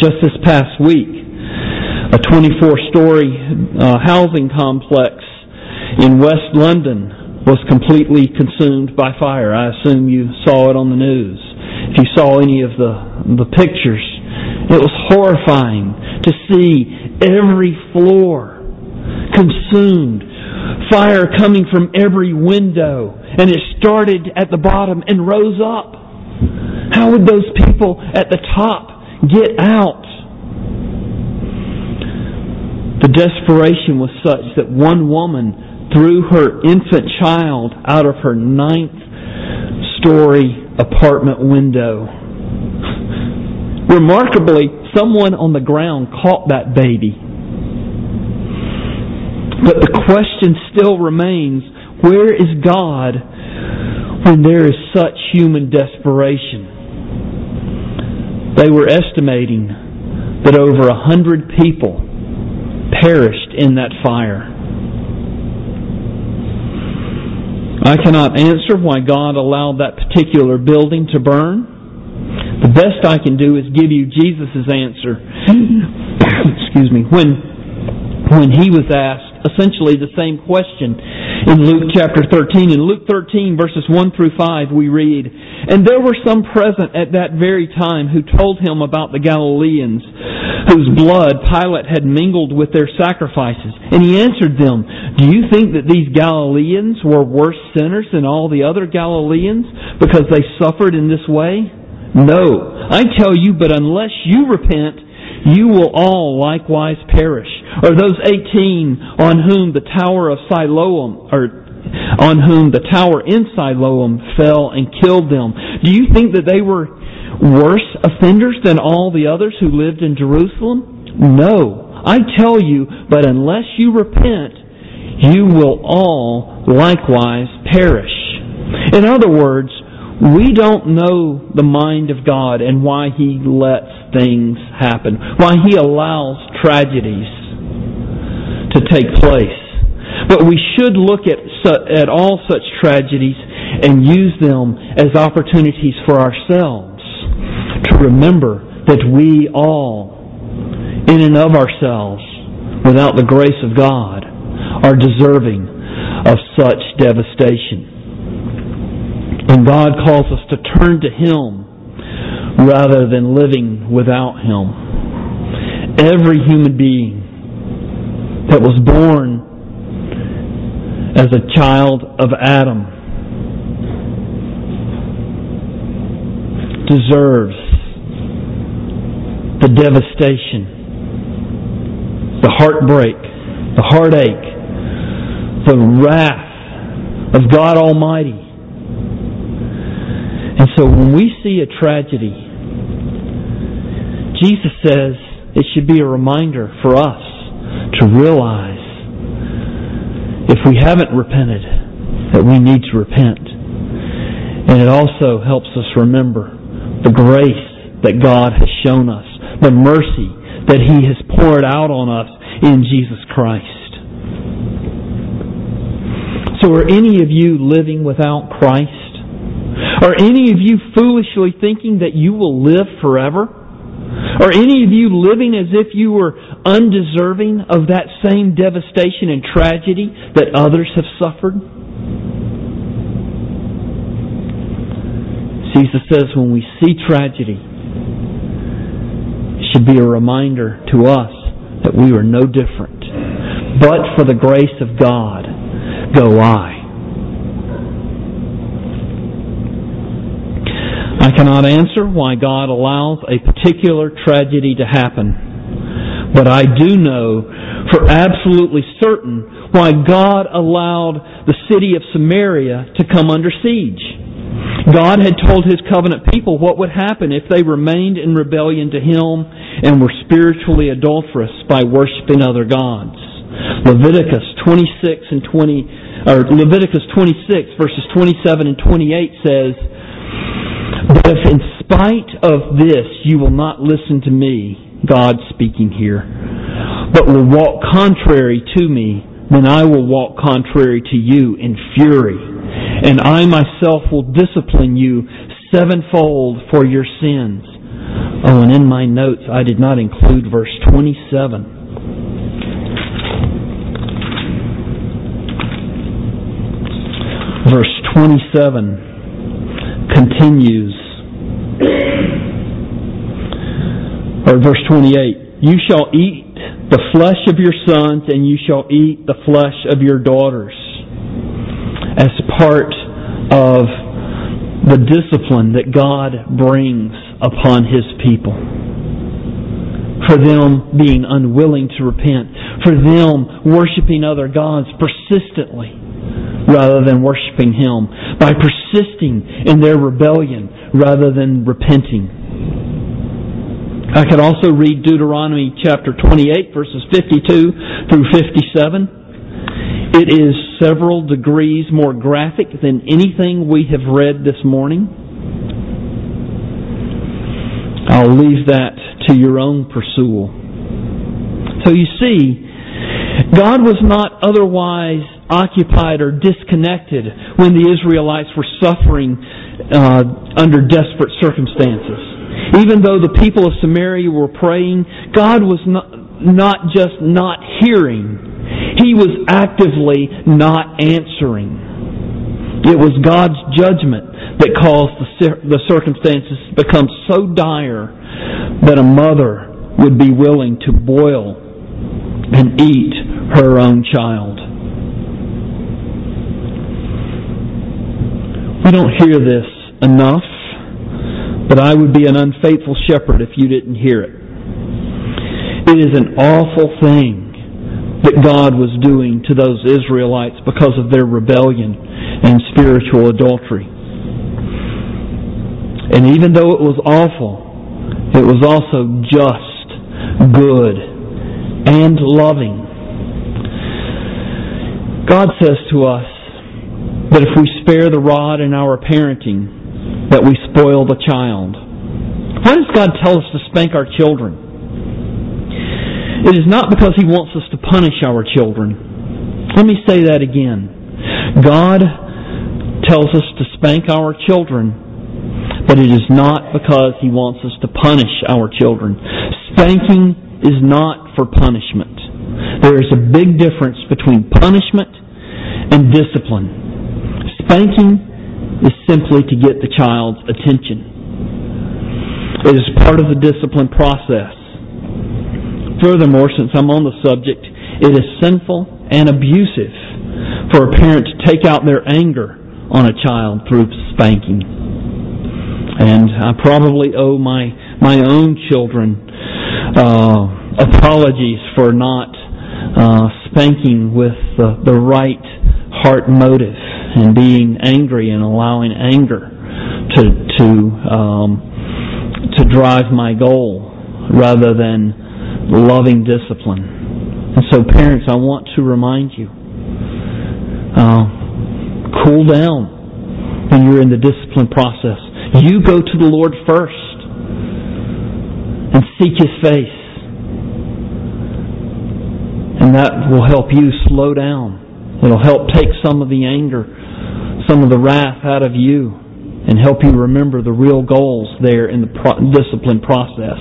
Just 0.00 0.16
this 0.22 0.36
past 0.44 0.80
week, 0.80 1.15
a 2.12 2.18
24 2.18 2.78
story 2.90 3.34
uh, 3.80 3.98
housing 4.04 4.48
complex 4.48 5.14
in 5.98 6.18
West 6.18 6.54
London 6.54 7.42
was 7.46 7.58
completely 7.68 8.26
consumed 8.26 8.94
by 8.96 9.10
fire. 9.18 9.54
I 9.54 9.70
assume 9.70 10.08
you 10.08 10.26
saw 10.44 10.70
it 10.70 10.76
on 10.76 10.90
the 10.90 10.96
news. 10.96 11.38
If 11.90 11.98
you 11.98 12.08
saw 12.14 12.38
any 12.38 12.62
of 12.62 12.70
the, 12.78 13.34
the 13.38 13.46
pictures, 13.56 14.02
it 14.70 14.78
was 14.78 14.90
horrifying 15.10 15.94
to 16.22 16.32
see 16.50 17.18
every 17.22 17.74
floor 17.92 18.62
consumed 19.34 20.22
fire 20.90 21.26
coming 21.38 21.66
from 21.70 21.90
every 21.94 22.32
window, 22.34 23.18
and 23.18 23.50
it 23.50 23.58
started 23.78 24.30
at 24.36 24.50
the 24.50 24.58
bottom 24.58 25.02
and 25.06 25.26
rose 25.26 25.58
up. 25.58 25.94
How 26.92 27.10
would 27.10 27.26
those 27.26 27.46
people 27.66 28.00
at 28.14 28.30
the 28.30 28.38
top 28.54 28.90
get 29.26 29.58
out? 29.58 30.05
The 33.06 33.12
desperation 33.14 34.02
was 34.02 34.10
such 34.26 34.42
that 34.56 34.66
one 34.66 35.08
woman 35.08 35.54
threw 35.94 36.26
her 36.26 36.58
infant 36.66 37.06
child 37.22 37.72
out 37.86 38.04
of 38.04 38.16
her 38.26 38.34
ninth 38.34 38.98
story 40.02 40.66
apartment 40.74 41.38
window. 41.38 42.02
Remarkably, 43.86 44.66
someone 44.90 45.38
on 45.38 45.52
the 45.52 45.60
ground 45.60 46.08
caught 46.10 46.48
that 46.48 46.74
baby 46.74 47.14
but 49.62 49.80
the 49.80 50.02
question 50.04 50.54
still 50.74 50.98
remains 50.98 51.62
where 52.02 52.34
is 52.34 52.58
God 52.62 53.14
when 54.26 54.42
there 54.42 54.66
is 54.66 54.74
such 54.94 55.16
human 55.32 55.70
desperation? 55.70 56.66
They 58.56 58.68
were 58.68 58.88
estimating 58.88 60.42
that 60.44 60.58
over 60.58 60.88
a 60.88 61.06
hundred 61.06 61.52
people 61.56 62.05
perished 63.06 63.54
in 63.56 63.76
that 63.76 63.94
fire. 64.02 64.42
I 67.86 67.94
cannot 68.02 68.34
answer 68.34 68.74
why 68.74 68.98
God 68.98 69.38
allowed 69.38 69.78
that 69.78 69.94
particular 69.94 70.58
building 70.58 71.06
to 71.14 71.20
burn. 71.20 71.70
The 72.66 72.72
best 72.74 73.06
I 73.06 73.22
can 73.22 73.36
do 73.36 73.54
is 73.54 73.70
give 73.70 73.94
you 73.94 74.10
Jesus' 74.10 74.66
answer. 74.66 75.22
Excuse 76.66 76.90
me. 76.90 77.06
When 77.06 77.54
when 78.26 78.50
he 78.50 78.74
was 78.74 78.90
asked 78.90 79.46
essentially 79.54 79.94
the 79.94 80.10
same 80.18 80.42
question 80.42 80.98
in 81.46 81.62
Luke 81.62 81.94
chapter 81.94 82.26
13. 82.26 82.74
In 82.74 82.82
Luke 82.82 83.06
13 83.08 83.56
verses 83.56 83.86
1 83.88 84.12
through 84.16 84.34
5 84.36 84.74
we 84.74 84.88
read, 84.88 85.26
And 85.26 85.86
there 85.86 86.00
were 86.00 86.16
some 86.26 86.42
present 86.42 86.94
at 86.94 87.14
that 87.14 87.38
very 87.38 87.70
time 87.70 88.08
who 88.10 88.26
told 88.36 88.58
him 88.58 88.82
about 88.82 89.12
the 89.12 89.22
Galileans 89.22 90.02
whose 90.66 90.90
blood 90.98 91.46
Pilate 91.46 91.86
had 91.86 92.02
mingled 92.02 92.50
with 92.50 92.74
their 92.74 92.90
sacrifices. 92.98 93.70
And 93.94 94.02
he 94.02 94.18
answered 94.18 94.58
them, 94.58 94.82
Do 95.16 95.30
you 95.30 95.46
think 95.46 95.78
that 95.78 95.86
these 95.86 96.10
Galileans 96.10 96.98
were 97.06 97.22
worse 97.22 97.58
sinners 97.78 98.10
than 98.12 98.26
all 98.26 98.50
the 98.50 98.66
other 98.66 98.86
Galileans 98.86 99.66
because 100.02 100.26
they 100.26 100.42
suffered 100.58 100.98
in 100.98 101.06
this 101.06 101.22
way? 101.28 101.70
No, 102.16 102.74
I 102.90 103.04
tell 103.18 103.36
you, 103.36 103.54
but 103.54 103.70
unless 103.70 104.10
you 104.24 104.50
repent, 104.50 105.05
you 105.46 105.68
will 105.68 105.90
all 105.94 106.40
likewise 106.40 106.96
perish. 107.08 107.48
Or 107.82 107.90
those 107.90 108.18
18 108.24 109.16
on 109.18 109.38
whom 109.48 109.72
the 109.72 109.84
tower 109.96 110.30
of 110.30 110.38
Siloam, 110.48 111.28
or 111.30 111.66
on 112.18 112.40
whom 112.40 112.72
the 112.72 112.82
tower 112.90 113.22
in 113.24 113.46
Siloam 113.54 114.20
fell 114.36 114.70
and 114.70 114.92
killed 115.02 115.30
them. 115.30 115.54
Do 115.84 115.90
you 115.90 116.12
think 116.12 116.34
that 116.34 116.46
they 116.46 116.60
were 116.60 116.88
worse 117.40 117.86
offenders 118.02 118.56
than 118.64 118.78
all 118.78 119.12
the 119.12 119.26
others 119.28 119.54
who 119.60 119.68
lived 119.68 120.02
in 120.02 120.16
Jerusalem? 120.16 121.04
No. 121.18 122.02
I 122.04 122.18
tell 122.38 122.60
you, 122.60 122.86
but 123.08 123.26
unless 123.26 123.64
you 123.78 123.92
repent, 123.92 124.54
you 125.18 125.46
will 125.46 125.80
all 125.84 126.64
likewise 126.66 127.48
perish. 127.72 128.12
In 128.92 129.04
other 129.04 129.28
words, 129.28 129.70
we 130.16 130.52
don't 130.52 130.96
know 130.96 131.44
the 131.54 131.62
mind 131.62 132.10
of 132.10 132.24
God 132.24 132.62
and 132.62 132.82
why 132.82 133.08
He 133.16 133.38
lets 133.44 134.16
things 134.16 134.56
happen, 134.78 135.18
why 135.36 135.56
He 135.68 135.76
allows 135.76 136.40
tragedies 136.64 137.28
to 138.72 138.80
take 138.88 139.12
place. 139.20 139.60
But 140.28 140.44
we 140.44 140.58
should 140.76 140.96
look 140.96 141.28
at, 141.28 141.38
at 141.92 142.08
all 142.08 142.40
such 142.48 142.62
tragedies 142.80 143.36
and 143.82 144.06
use 144.06 144.32
them 144.40 144.76
as 144.96 145.14
opportunities 145.14 145.94
for 146.06 146.18
ourselves 146.18 147.02
to 147.84 147.98
remember 148.00 148.64
that 148.86 149.04
we 149.04 149.48
all, 149.52 150.16
in 151.08 151.20
and 151.20 151.36
of 151.36 151.54
ourselves, 151.54 152.24
without 152.84 153.16
the 153.16 153.24
grace 153.24 153.60
of 153.62 153.76
God, 153.76 154.24
are 154.82 154.96
deserving 154.96 155.68
of 156.24 156.36
such 156.58 156.80
devastation. 156.98 157.95
And 159.56 159.66
God 159.66 159.92
calls 160.04 160.26
us 160.26 160.40
to 160.50 160.56
turn 160.78 161.00
to 161.00 161.08
Him 161.08 161.64
rather 162.68 163.08
than 163.08 163.34
living 163.34 163.90
without 163.90 164.36
Him. 164.44 164.68
Every 165.98 166.44
human 166.46 166.76
being 166.76 167.22
that 168.50 168.60
was 168.60 168.78
born 168.84 169.40
as 171.16 171.28
a 171.32 171.40
child 171.56 172.02
of 172.20 172.34
Adam 172.38 172.84
deserves 176.86 177.56
the 179.62 179.68
devastation, 179.68 180.66
the 182.42 182.50
heartbreak, 182.58 183.16
the 183.74 183.82
heartache, 183.88 184.52
the 185.66 185.78
wrath 186.04 187.34
of 187.34 187.50
God 187.50 187.78
Almighty 187.78 188.45
and 190.58 190.68
so 190.76 190.86
when 190.86 191.12
we 191.12 191.30
see 191.42 191.60
a 191.60 191.68
tragedy, 191.80 192.32
Jesus 194.40 194.72
says 194.84 195.14
it 195.54 195.64
should 195.74 195.86
be 195.86 196.00
a 196.00 196.04
reminder 196.04 196.72
for 196.82 196.96
us 196.96 197.22
to 198.00 198.06
realize 198.08 198.84
if 200.48 200.58
we 200.64 200.76
haven't 200.80 201.12
repented 201.12 201.62
that 202.32 202.44
we 202.44 202.58
need 202.58 202.82
to 202.90 202.98
repent. 202.98 203.40
And 204.68 204.80
it 204.80 204.88
also 204.88 205.44
helps 205.44 205.68
us 205.76 205.84
remember 205.96 206.50
the 207.04 207.12
grace 207.12 208.00
that 208.02 208.20
God 208.22 208.52
has 208.52 208.68
shown 208.84 209.08
us, 209.08 209.26
the 209.60 209.70
mercy 209.70 210.32
that 210.68 210.80
He 210.80 211.06
has 211.06 211.16
poured 211.38 211.64
out 211.64 211.90
on 211.90 212.08
us 212.08 212.30
in 212.62 212.82
Jesus 212.82 213.20
Christ. 213.32 213.86
So 216.62 216.72
are 216.74 216.88
any 216.88 217.22
of 217.22 217.30
you 217.30 217.58
living 217.60 218.02
without 218.04 218.50
Christ? 218.58 218.95
Are 220.02 220.14
any 220.18 220.50
of 220.52 220.58
you 220.60 220.76
foolishly 220.94 221.54
thinking 221.60 222.00
that 222.00 222.14
you 222.14 222.32
will 222.32 222.62
live 222.62 222.86
forever? 223.00 223.48
Are 224.40 224.52
any 224.52 224.84
of 224.84 224.92
you 224.92 225.08
living 225.10 225.54
as 225.54 225.72
if 225.72 225.94
you 225.94 226.12
were 226.12 226.36
undeserving 226.64 227.64
of 227.70 227.88
that 227.88 228.06
same 228.22 228.54
devastation 228.54 229.30
and 229.30 229.42
tragedy 229.42 230.12
that 230.34 230.52
others 230.54 230.90
have 230.94 231.06
suffered? 231.18 231.56
Jesus 235.74 236.02
says 236.12 236.24
when 236.36 236.52
we 236.52 236.62
see 236.80 236.94
tragedy, 237.08 237.58
it 239.60 239.64
should 239.72 239.86
be 239.86 239.98
a 239.98 240.06
reminder 240.06 240.84
to 240.92 241.04
us 241.06 241.32
that 241.84 241.94
we 241.94 242.12
are 242.12 242.22
no 242.22 242.42
different. 242.42 243.00
But 243.80 244.16
for 244.16 244.24
the 244.24 244.34
grace 244.34 244.76
of 244.80 244.98
God, 244.98 245.44
go 246.14 246.40
I. 246.40 246.75
I 251.26 251.34
cannot 251.34 251.66
answer 251.66 252.06
why 252.06 252.38
God 252.38 252.70
allows 252.70 253.18
a 253.26 253.42
particular 253.42 254.14
tragedy 254.14 254.78
to 254.78 254.86
happen, 254.86 256.30
but 256.32 256.46
I 256.46 256.62
do 256.62 256.94
know 256.94 257.42
for 257.90 258.06
absolutely 258.06 258.86
certain 259.02 259.72
why 259.74 259.90
God 259.90 260.46
allowed 260.46 261.18
the 261.50 261.58
city 261.66 261.98
of 261.98 262.06
Samaria 262.14 262.94
to 262.94 263.10
come 263.10 263.34
under 263.34 263.50
siege. 263.50 263.98
God 264.94 265.18
had 265.18 265.34
told 265.42 265.66
His 265.66 265.82
covenant 265.90 266.30
people 266.30 266.62
what 266.62 266.78
would 266.78 266.94
happen 266.94 267.34
if 267.34 267.50
they 267.50 267.66
remained 267.66 268.18
in 268.18 268.38
rebellion 268.38 268.94
to 268.94 269.02
Him 269.02 269.50
and 269.82 269.98
were 269.98 270.14
spiritually 270.30 270.94
adulterous 270.94 271.50
by 271.68 271.82
worshiping 271.82 272.38
other 272.38 272.62
gods. 272.62 273.18
Leviticus 273.82 274.46
26 274.62 275.26
and 275.34 275.42
20, 275.42 276.30
or 276.30 276.46
Leviticus 276.54 277.02
26 277.18 277.74
verses 277.82 278.06
27 278.14 278.70
and 278.70 278.78
28 278.78 279.42
says, 279.42 279.74
but 281.16 281.32
if 281.32 281.48
in 281.48 281.60
spite 281.80 282.28
of 282.42 282.76
this 282.76 283.06
you 283.24 283.38
will 283.38 283.50
not 283.50 283.80
listen 283.80 284.20
to 284.24 284.30
me, 284.30 285.00
God 285.08 285.36
speaking 285.48 285.90
here, 285.90 286.20
but 287.14 287.26
will 287.26 287.46
walk 287.46 287.82
contrary 287.90 288.62
to 288.76 288.86
me, 288.86 289.24
then 289.50 289.66
I 289.66 289.84
will 289.84 290.06
walk 290.06 290.36
contrary 290.36 291.00
to 291.00 291.16
you 291.16 291.56
in 291.56 291.74
fury, 291.96 292.36
and 292.36 293.18
I 293.22 293.46
myself 293.46 294.02
will 294.12 294.30
discipline 294.30 294.96
you 294.96 295.22
sevenfold 295.72 296.58
for 296.70 296.84
your 296.84 297.06
sins. 297.20 297.64
Oh, 298.44 298.60
and 298.60 298.70
in 298.70 298.84
my 298.84 299.06
notes 299.06 299.42
I 299.50 299.62
did 299.62 299.80
not 299.80 299.98
include 299.98 300.50
verse 300.52 300.68
27. 300.90 301.72
Verse 307.72 308.02
27 308.14 310.10
continues. 310.14 311.05
Or 314.56 314.72
verse 314.72 314.80
28 314.88 315.60
You 315.60 315.76
shall 315.86 316.08
eat 316.16 316.48
the 316.88 317.00
flesh 317.12 317.44
of 317.46 317.60
your 317.60 317.76
sons, 317.84 318.24
and 318.32 318.48
you 318.48 318.56
shall 318.66 318.88
eat 318.88 319.26
the 319.26 319.36
flesh 319.44 319.76
of 319.92 320.00
your 320.00 320.18
daughters 320.18 320.72
as 322.16 322.32
part 322.56 322.88
of 323.52 323.84
the 324.88 324.96
discipline 324.96 325.76
that 325.76 325.92
God 325.92 326.56
brings 326.56 327.12
upon 327.44 327.84
His 327.84 328.08
people. 328.24 328.56
For 330.24 330.40
them 330.40 330.96
being 330.96 331.28
unwilling 331.28 331.90
to 331.98 332.04
repent, 332.04 332.48
for 332.80 332.96
them 332.96 333.60
worshiping 333.68 334.24
other 334.24 334.48
gods 334.48 334.88
persistently 334.96 335.92
rather 336.64 337.04
than 337.04 337.20
worshiping 337.20 337.76
Him, 337.76 338.08
by 338.40 338.56
persisting 338.56 339.68
in 339.68 339.80
their 339.80 339.98
rebellion 339.98 340.90
rather 340.94 341.30
than 341.30 341.66
repenting. 341.66 342.45
I 344.16 344.24
could 344.24 344.40
also 344.40 344.72
read 344.72 345.02
Deuteronomy 345.02 345.76
chapter 345.84 346.16
28, 346.16 346.72
verses 346.72 347.04
52 347.12 348.08
through 348.08 348.24
57. 348.32 350.14
It 350.14 350.32
is 350.32 350.54
several 350.80 351.26
degrees 351.26 351.84
more 351.92 352.14
graphic 352.14 352.68
than 352.80 353.02
anything 353.12 353.68
we 353.68 353.84
have 353.92 354.00
read 354.08 354.40
this 354.42 354.56
morning. 354.64 355.04
I'll 358.08 358.32
leave 358.32 358.68
that 358.68 358.96
to 359.28 359.34
your 359.36 359.58
own 359.58 359.84
pursuit. 359.92 360.48
So 361.84 361.92
you 361.92 362.06
see, 362.18 362.64
God 363.52 363.82
was 363.82 364.00
not 364.00 364.42
otherwise 364.42 365.28
occupied 365.50 366.22
or 366.22 366.32
disconnected 366.32 367.26
when 367.56 367.74
the 367.74 367.84
Israelites 367.84 368.48
were 368.56 368.64
suffering 368.80 369.36
uh, 369.92 370.24
under 370.56 370.80
desperate 370.88 371.36
circumstances. 371.38 372.35
Even 372.74 373.02
though 373.02 373.20
the 373.20 373.32
people 373.38 373.66
of 373.66 373.72
Samaria 373.80 374.30
were 374.30 374.48
praying, 374.48 375.06
God 375.34 375.62
was 375.62 375.80
not 375.86 376.10
not 376.42 376.92
just 376.94 377.16
not 377.22 377.60
hearing, 377.80 378.36
he 378.98 379.14
was 379.14 379.46
actively 379.48 380.28
not 380.46 381.00
answering. 381.00 382.84
It 382.84 382.98
was 382.98 383.16
God's 383.24 383.56
judgment 383.76 384.60
that 384.60 384.74
caused 384.76 385.16
the 385.40 385.80
circumstances 385.88 386.58
to 386.70 386.84
become 386.84 387.08
so 387.28 387.54
dire 387.54 388.12
that 388.84 388.98
a 388.98 389.02
mother 389.02 389.72
would 389.98 390.18
be 390.18 390.30
willing 390.30 390.78
to 390.86 390.92
boil 390.92 391.56
and 392.52 392.80
eat 392.80 393.14
her 393.56 393.78
own 393.78 394.04
child. 394.04 394.60
We 398.84 398.92
don't 398.92 399.12
hear 399.18 399.40
this 399.40 399.66
enough, 400.02 400.44
but 401.68 401.78
I 401.78 401.94
would 401.94 402.12
be 402.12 402.26
an 402.26 402.36
unfaithful 402.36 402.96
shepherd 403.08 403.42
if 403.42 403.50
you 403.56 403.68
didn't 403.68 403.96
hear 403.96 404.22
it. 404.22 404.34
It 405.88 405.98
is 405.98 406.18
an 406.18 406.34
awful 406.38 406.98
thing 407.00 407.46
that 408.22 408.42
God 408.42 408.74
was 408.74 408.90
doing 409.02 409.42
to 409.46 409.54
those 409.54 409.78
Israelites 409.86 410.56
because 410.66 410.98
of 410.98 411.10
their 411.10 411.24
rebellion 411.24 411.94
and 411.94 412.60
spiritual 412.74 413.28
adultery. 413.28 413.86
And 416.10 416.34
even 416.34 416.52
though 416.52 416.74
it 416.74 416.82
was 416.82 416.98
awful, 417.06 417.62
it 418.34 418.42
was 418.42 418.62
also 418.66 419.22
just, 419.30 419.86
good, 420.54 420.98
and 421.86 422.18
loving. 422.18 422.82
God 425.28 425.50
says 425.62 425.78
to 425.90 426.04
us 426.04 426.26
that 427.30 427.42
if 427.42 427.48
we 427.56 427.66
spare 427.82 428.10
the 428.10 428.18
rod 428.18 428.60
in 428.60 428.74
our 428.74 428.98
parenting, 428.98 429.85
that 430.30 430.42
we 430.42 430.56
spoil 430.70 431.06
the 431.06 431.18
child. 431.22 431.76
Why 432.64 432.74
does 432.74 432.90
God 432.94 433.10
tell 433.22 433.38
us 433.38 433.46
to 433.52 433.58
spank 433.70 433.94
our 433.94 434.06
children? 434.18 434.54
It 436.46 436.54
is 436.54 436.66
not 436.66 436.90
because 436.90 437.14
He 437.16 437.24
wants 437.24 437.54
us 437.56 437.64
to 437.70 437.78
punish 437.78 438.22
our 438.24 438.44
children. 438.44 439.70
Let 439.74 439.86
me 439.86 440.02
say 440.06 440.24
that 440.24 440.42
again. 440.42 441.60
God 441.62 442.02
tells 443.06 443.30
us 443.34 443.46
to 443.58 443.64
spank 443.78 444.08
our 444.08 444.34
children 444.46 445.06
but 445.86 445.98
it 446.02 446.10
is 446.10 446.26
not 446.28 446.74
because 446.74 447.14
He 447.22 447.30
wants 447.30 447.62
us 447.62 447.74
to 447.80 447.88
punish 447.88 448.42
our 448.50 448.66
children. 448.66 449.14
Spanking 449.72 450.34
is 450.66 450.82
not 450.82 451.30
for 451.38 451.46
punishment. 451.46 452.82
There 452.82 452.98
is 452.98 453.06
a 453.14 453.20
big 453.22 453.54
difference 453.54 453.96
between 454.10 454.50
punishment 454.50 455.14
and 455.94 456.10
discipline. 456.10 457.54
Spanking 457.62 458.18
is 458.82 458.92
simply 459.08 459.42
to 459.42 459.56
get 459.56 459.80
the 459.80 459.88
child's 459.96 460.40
attention. 460.48 461.16
It 462.66 462.74
is 462.74 462.84
part 462.98 463.20
of 463.20 463.30
the 463.30 463.38
discipline 463.38 463.88
process. 463.88 464.52
Furthermore, 466.02 466.50
since 466.56 466.70
I'm 466.74 466.90
on 466.90 467.04
the 467.04 467.16
subject, 467.24 467.64
it 468.02 468.12
is 468.12 468.26
sinful 468.42 469.08
and 469.10 469.28
abusive 469.28 469.94
for 470.72 470.88
a 470.88 470.92
parent 470.92 471.24
to 471.24 471.36
take 471.46 471.64
out 471.64 471.86
their 471.86 472.02
anger 472.04 472.58
on 472.90 473.06
a 473.06 473.14
child 473.24 473.62
through 473.68 473.88
spanking. 474.12 474.60
And 475.98 476.28
I 476.28 476.52
probably 476.60 477.14
owe 477.16 477.38
my, 477.38 477.72
my 478.02 478.20
own 478.20 478.60
children 478.68 479.30
uh, 479.96 480.76
apologies 480.76 481.60
for 481.74 481.92
not 481.92 482.28
uh, 482.96 483.28
spanking 483.48 484.14
with 484.14 484.36
the, 484.58 484.76
the 484.84 484.92
right 484.92 485.40
heart 486.04 486.28
motive 486.28 486.76
and 487.16 487.34
being 487.34 487.78
angry 487.82 488.30
and 488.30 488.42
allowing 488.42 488.92
anger 488.92 489.48
to 490.14 490.22
to 490.58 490.64
um, 491.08 492.52
to 492.56 492.64
drive 492.64 493.10
my 493.12 493.32
goal 493.32 493.90
rather 494.32 494.74
than 494.74 495.16
loving 495.70 496.24
discipline. 496.24 497.54
And 497.56 497.64
so, 497.70 497.82
parents, 497.82 498.26
I 498.28 498.36
want 498.36 498.68
to 498.76 498.82
remind 498.82 499.32
you: 499.32 499.48
uh, 500.96 501.24
cool 502.22 502.44
down 502.44 503.68
when 503.70 503.86
you're 503.86 504.02
in 504.02 504.10
the 504.10 504.20
discipline 504.20 504.68
process. 504.68 505.18
You 505.62 505.82
go 505.82 505.98
to 505.98 506.18
the 506.18 506.28
Lord 506.28 506.52
first 506.68 507.16
and 508.94 509.02
seek 509.18 509.32
His 509.38 509.52
face. 509.62 509.96
And 512.78 512.94
that 512.94 513.30
will 513.30 513.46
help 513.46 513.72
you 513.72 513.90
slow 514.06 514.34
down. 514.34 515.18
It'll 515.24 515.42
help 515.42 515.72
take 515.72 515.88
some 516.04 516.20
of 516.20 516.28
the 516.28 516.44
anger, 516.44 516.84
some 517.68 517.82
of 517.82 517.90
the 517.90 517.98
wrath 517.98 518.44
out 518.44 518.64
of 518.64 518.74
you, 518.74 519.14
and 519.66 519.78
help 519.78 520.02
you 520.02 520.10
remember 520.10 520.62
the 520.62 520.72
real 520.72 521.02
goals 521.02 521.50
there 521.60 521.90
in 521.90 522.00
the 522.00 522.06
pro- 522.06 522.38
discipline 522.54 523.00
process. 523.02 523.58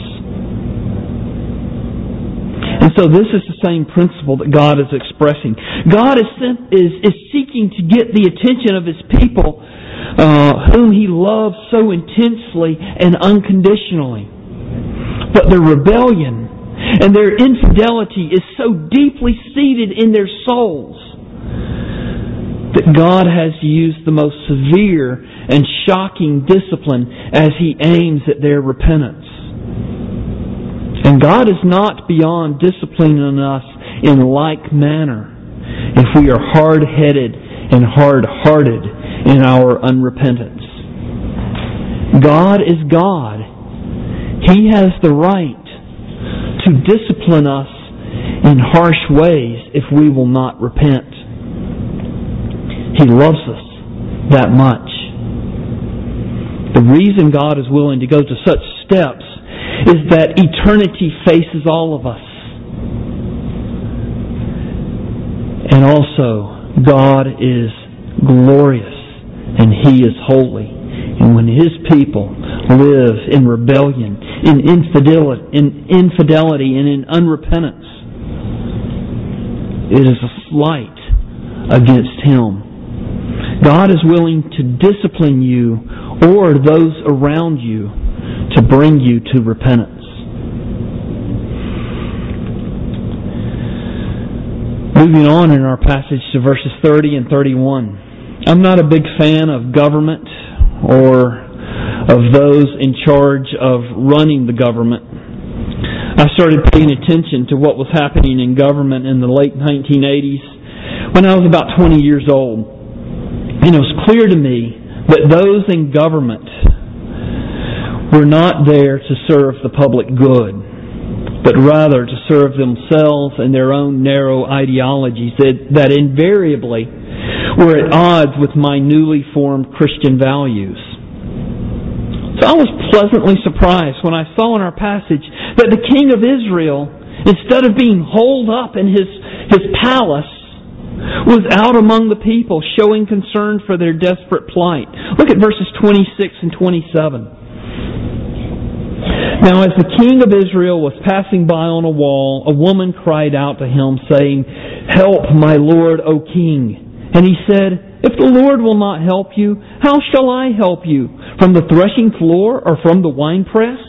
And 2.85 2.93
so 2.93 3.09
this 3.09 3.25
is 3.33 3.41
the 3.49 3.57
same 3.65 3.89
principle 3.89 4.37
that 4.37 4.53
God 4.53 4.77
is 4.77 4.91
expressing. 4.93 5.57
God 5.89 6.19
is, 6.19 6.29
is, 6.69 6.91
is 7.01 7.15
seeking 7.33 7.73
to 7.73 7.81
get 7.89 8.13
the 8.13 8.29
attention 8.29 8.77
of 8.77 8.85
His 8.85 9.01
people 9.17 9.63
uh, 9.63 10.69
whom 10.69 10.93
He 10.93 11.09
loves 11.09 11.57
so 11.73 11.89
intensely 11.89 12.77
and 12.77 13.17
unconditionally. 13.17 14.29
But 15.33 15.49
their 15.49 15.61
rebellion 15.61 16.45
and 17.01 17.15
their 17.15 17.33
infidelity 17.33 18.29
is 18.31 18.43
so 18.53 18.73
deeply 18.73 19.33
seated 19.55 19.97
in 19.97 20.13
their 20.13 20.29
souls 20.45 21.04
that 22.75 22.91
God 22.95 23.25
has 23.25 23.55
used 23.63 24.05
the 24.05 24.11
most 24.11 24.35
severe 24.51 25.23
and 25.23 25.63
shocking 25.87 26.45
discipline 26.45 27.07
as 27.31 27.49
He 27.57 27.75
aims 27.79 28.21
at 28.27 28.41
their 28.41 28.59
repentance. 28.59 29.25
And 31.07 31.21
God 31.21 31.47
is 31.47 31.61
not 31.63 32.07
beyond 32.07 32.59
disciplining 32.59 33.39
us 33.39 33.63
in 34.03 34.19
like 34.19 34.73
manner 34.73 35.31
if 35.95 36.07
we 36.19 36.29
are 36.31 36.39
hard 36.39 36.83
headed 36.83 37.33
and 37.35 37.85
hard 37.85 38.25
hearted 38.43 38.83
in 38.83 39.41
our 39.41 39.79
unrepentance. 39.79 40.61
God 42.21 42.61
is 42.61 42.83
God. 42.91 43.39
He 44.51 44.69
has 44.71 44.91
the 45.01 45.13
right 45.13 45.65
to 46.65 46.73
discipline 46.83 47.47
us 47.47 47.71
in 48.43 48.59
harsh 48.59 49.09
ways 49.09 49.57
if 49.73 49.83
we 49.91 50.09
will 50.09 50.27
not 50.27 50.59
repent. 50.59 51.14
He 52.97 53.05
loves 53.05 53.43
us 53.47 53.65
that 54.31 54.49
much. 54.51 54.89
The 56.75 56.83
reason 56.83 57.31
God 57.31 57.57
is 57.57 57.65
willing 57.69 57.99
to 58.01 58.07
go 58.07 58.19
to 58.19 58.35
such 58.45 58.59
steps 58.85 59.23
is 59.87 60.09
that 60.09 60.35
eternity 60.35 61.11
faces 61.25 61.63
all 61.67 61.95
of 61.95 62.05
us. 62.05 62.21
And 65.71 65.83
also, 65.83 66.83
God 66.83 67.27
is 67.39 67.71
glorious 68.25 68.95
and 69.57 69.71
He 69.83 70.03
is 70.03 70.13
holy. 70.27 70.67
And 70.67 71.35
when 71.35 71.47
His 71.47 71.71
people 71.89 72.35
live 72.69 73.15
in 73.31 73.47
rebellion, 73.47 74.19
in 74.43 74.67
infidelity, 74.67 75.57
in 75.57 75.85
and 75.85 76.87
in 76.87 77.05
unrepentance, 77.07 77.87
it 79.91 80.01
is 80.01 80.17
a 80.17 80.31
slight 80.49 80.97
against 81.71 82.23
Him. 82.23 82.64
God 83.63 83.89
is 83.89 84.03
willing 84.03 84.43
to 84.57 84.63
discipline 84.63 85.41
you 85.41 85.79
or 86.27 86.53
those 86.53 86.93
around 87.05 87.59
you 87.59 87.89
to 88.55 88.61
bring 88.61 88.99
you 88.99 89.19
to 89.33 89.41
repentance. 89.41 90.01
Moving 94.95 95.27
on 95.27 95.51
in 95.51 95.61
our 95.61 95.77
passage 95.77 96.23
to 96.33 96.39
verses 96.39 96.71
30 96.81 97.17
and 97.17 97.29
31. 97.29 98.43
I'm 98.47 98.61
not 98.61 98.79
a 98.79 98.83
big 98.83 99.03
fan 99.19 99.49
of 99.49 99.73
government 99.73 100.27
or 100.87 101.43
of 102.07 102.31
those 102.31 102.67
in 102.79 102.95
charge 103.05 103.47
of 103.59 103.81
running 103.97 104.47
the 104.47 104.53
government. 104.53 105.03
I 106.17 106.27
started 106.35 106.63
paying 106.71 106.91
attention 106.91 107.47
to 107.49 107.55
what 107.55 107.77
was 107.77 107.87
happening 107.91 108.39
in 108.39 108.55
government 108.55 109.05
in 109.05 109.19
the 109.19 109.27
late 109.27 109.57
1980s 109.57 111.13
when 111.13 111.25
I 111.25 111.35
was 111.35 111.45
about 111.45 111.75
20 111.77 112.01
years 112.01 112.27
old. 112.31 112.74
And 113.65 113.73
it 113.73 113.81
was 113.81 114.05
clear 114.05 114.29
to 114.29 114.37
me 114.37 114.77
that 115.09 115.25
those 115.25 115.65
in 115.73 115.89
government 115.89 116.45
were 118.13 118.29
not 118.29 118.69
there 118.69 119.01
to 119.01 119.13
serve 119.25 119.57
the 119.65 119.73
public 119.73 120.05
good, 120.13 120.53
but 121.41 121.57
rather 121.57 122.05
to 122.05 122.17
serve 122.29 122.53
themselves 122.61 123.41
and 123.41 123.49
their 123.49 123.73
own 123.73 124.05
narrow 124.05 124.45
ideologies 124.45 125.33
that, 125.41 125.73
that 125.81 125.89
invariably 125.89 126.85
were 127.57 127.73
at 127.73 127.89
odds 127.89 128.37
with 128.37 128.53
my 128.53 128.77
newly 128.77 129.25
formed 129.33 129.73
Christian 129.73 130.21
values. 130.21 130.77
So 132.37 132.45
I 132.45 132.53
was 132.53 132.69
pleasantly 132.93 133.41
surprised 133.41 134.05
when 134.05 134.13
I 134.13 134.29
saw 134.37 134.53
in 134.53 134.61
our 134.61 134.77
passage 134.77 135.25
that 135.57 135.73
the 135.73 135.81
king 135.89 136.13
of 136.13 136.21
Israel, 136.21 136.85
instead 137.25 137.65
of 137.65 137.73
being 137.73 138.05
holed 138.05 138.53
up 138.53 138.77
in 138.77 138.93
his, 138.93 139.09
his 139.49 139.73
palace, 139.81 140.29
was 141.27 141.43
out 141.51 141.75
among 141.75 142.09
the 142.09 142.15
people 142.15 142.63
showing 142.77 143.05
concern 143.05 143.59
for 143.65 143.77
their 143.77 143.93
desperate 143.93 144.47
plight. 144.49 144.87
Look 145.17 145.29
at 145.29 145.37
verses 145.37 145.67
26 145.81 146.33
and 146.41 146.51
27. 146.53 147.45
Now, 149.43 149.61
as 149.61 149.75
the 149.77 149.89
king 149.99 150.23
of 150.23 150.31
Israel 150.33 150.81
was 150.81 150.95
passing 151.05 151.45
by 151.45 151.67
on 151.67 151.83
a 151.83 151.91
wall, 151.91 152.47
a 152.47 152.55
woman 152.55 152.93
cried 152.93 153.35
out 153.35 153.59
to 153.59 153.67
him, 153.67 153.99
saying, 154.09 154.45
Help, 154.89 155.29
my 155.35 155.59
lord, 155.59 155.99
O 156.01 156.23
king. 156.23 157.11
And 157.13 157.25
he 157.25 157.35
said, 157.45 158.01
If 158.01 158.17
the 158.17 158.31
Lord 158.31 158.61
will 158.61 158.79
not 158.79 159.03
help 159.03 159.35
you, 159.35 159.61
how 159.83 159.99
shall 160.11 160.29
I 160.29 160.51
help 160.55 160.87
you? 160.87 161.09
From 161.37 161.53
the 161.53 161.67
threshing 161.67 162.11
floor 162.17 162.63
or 162.63 162.77
from 162.81 163.03
the 163.03 163.11
winepress? 163.11 163.79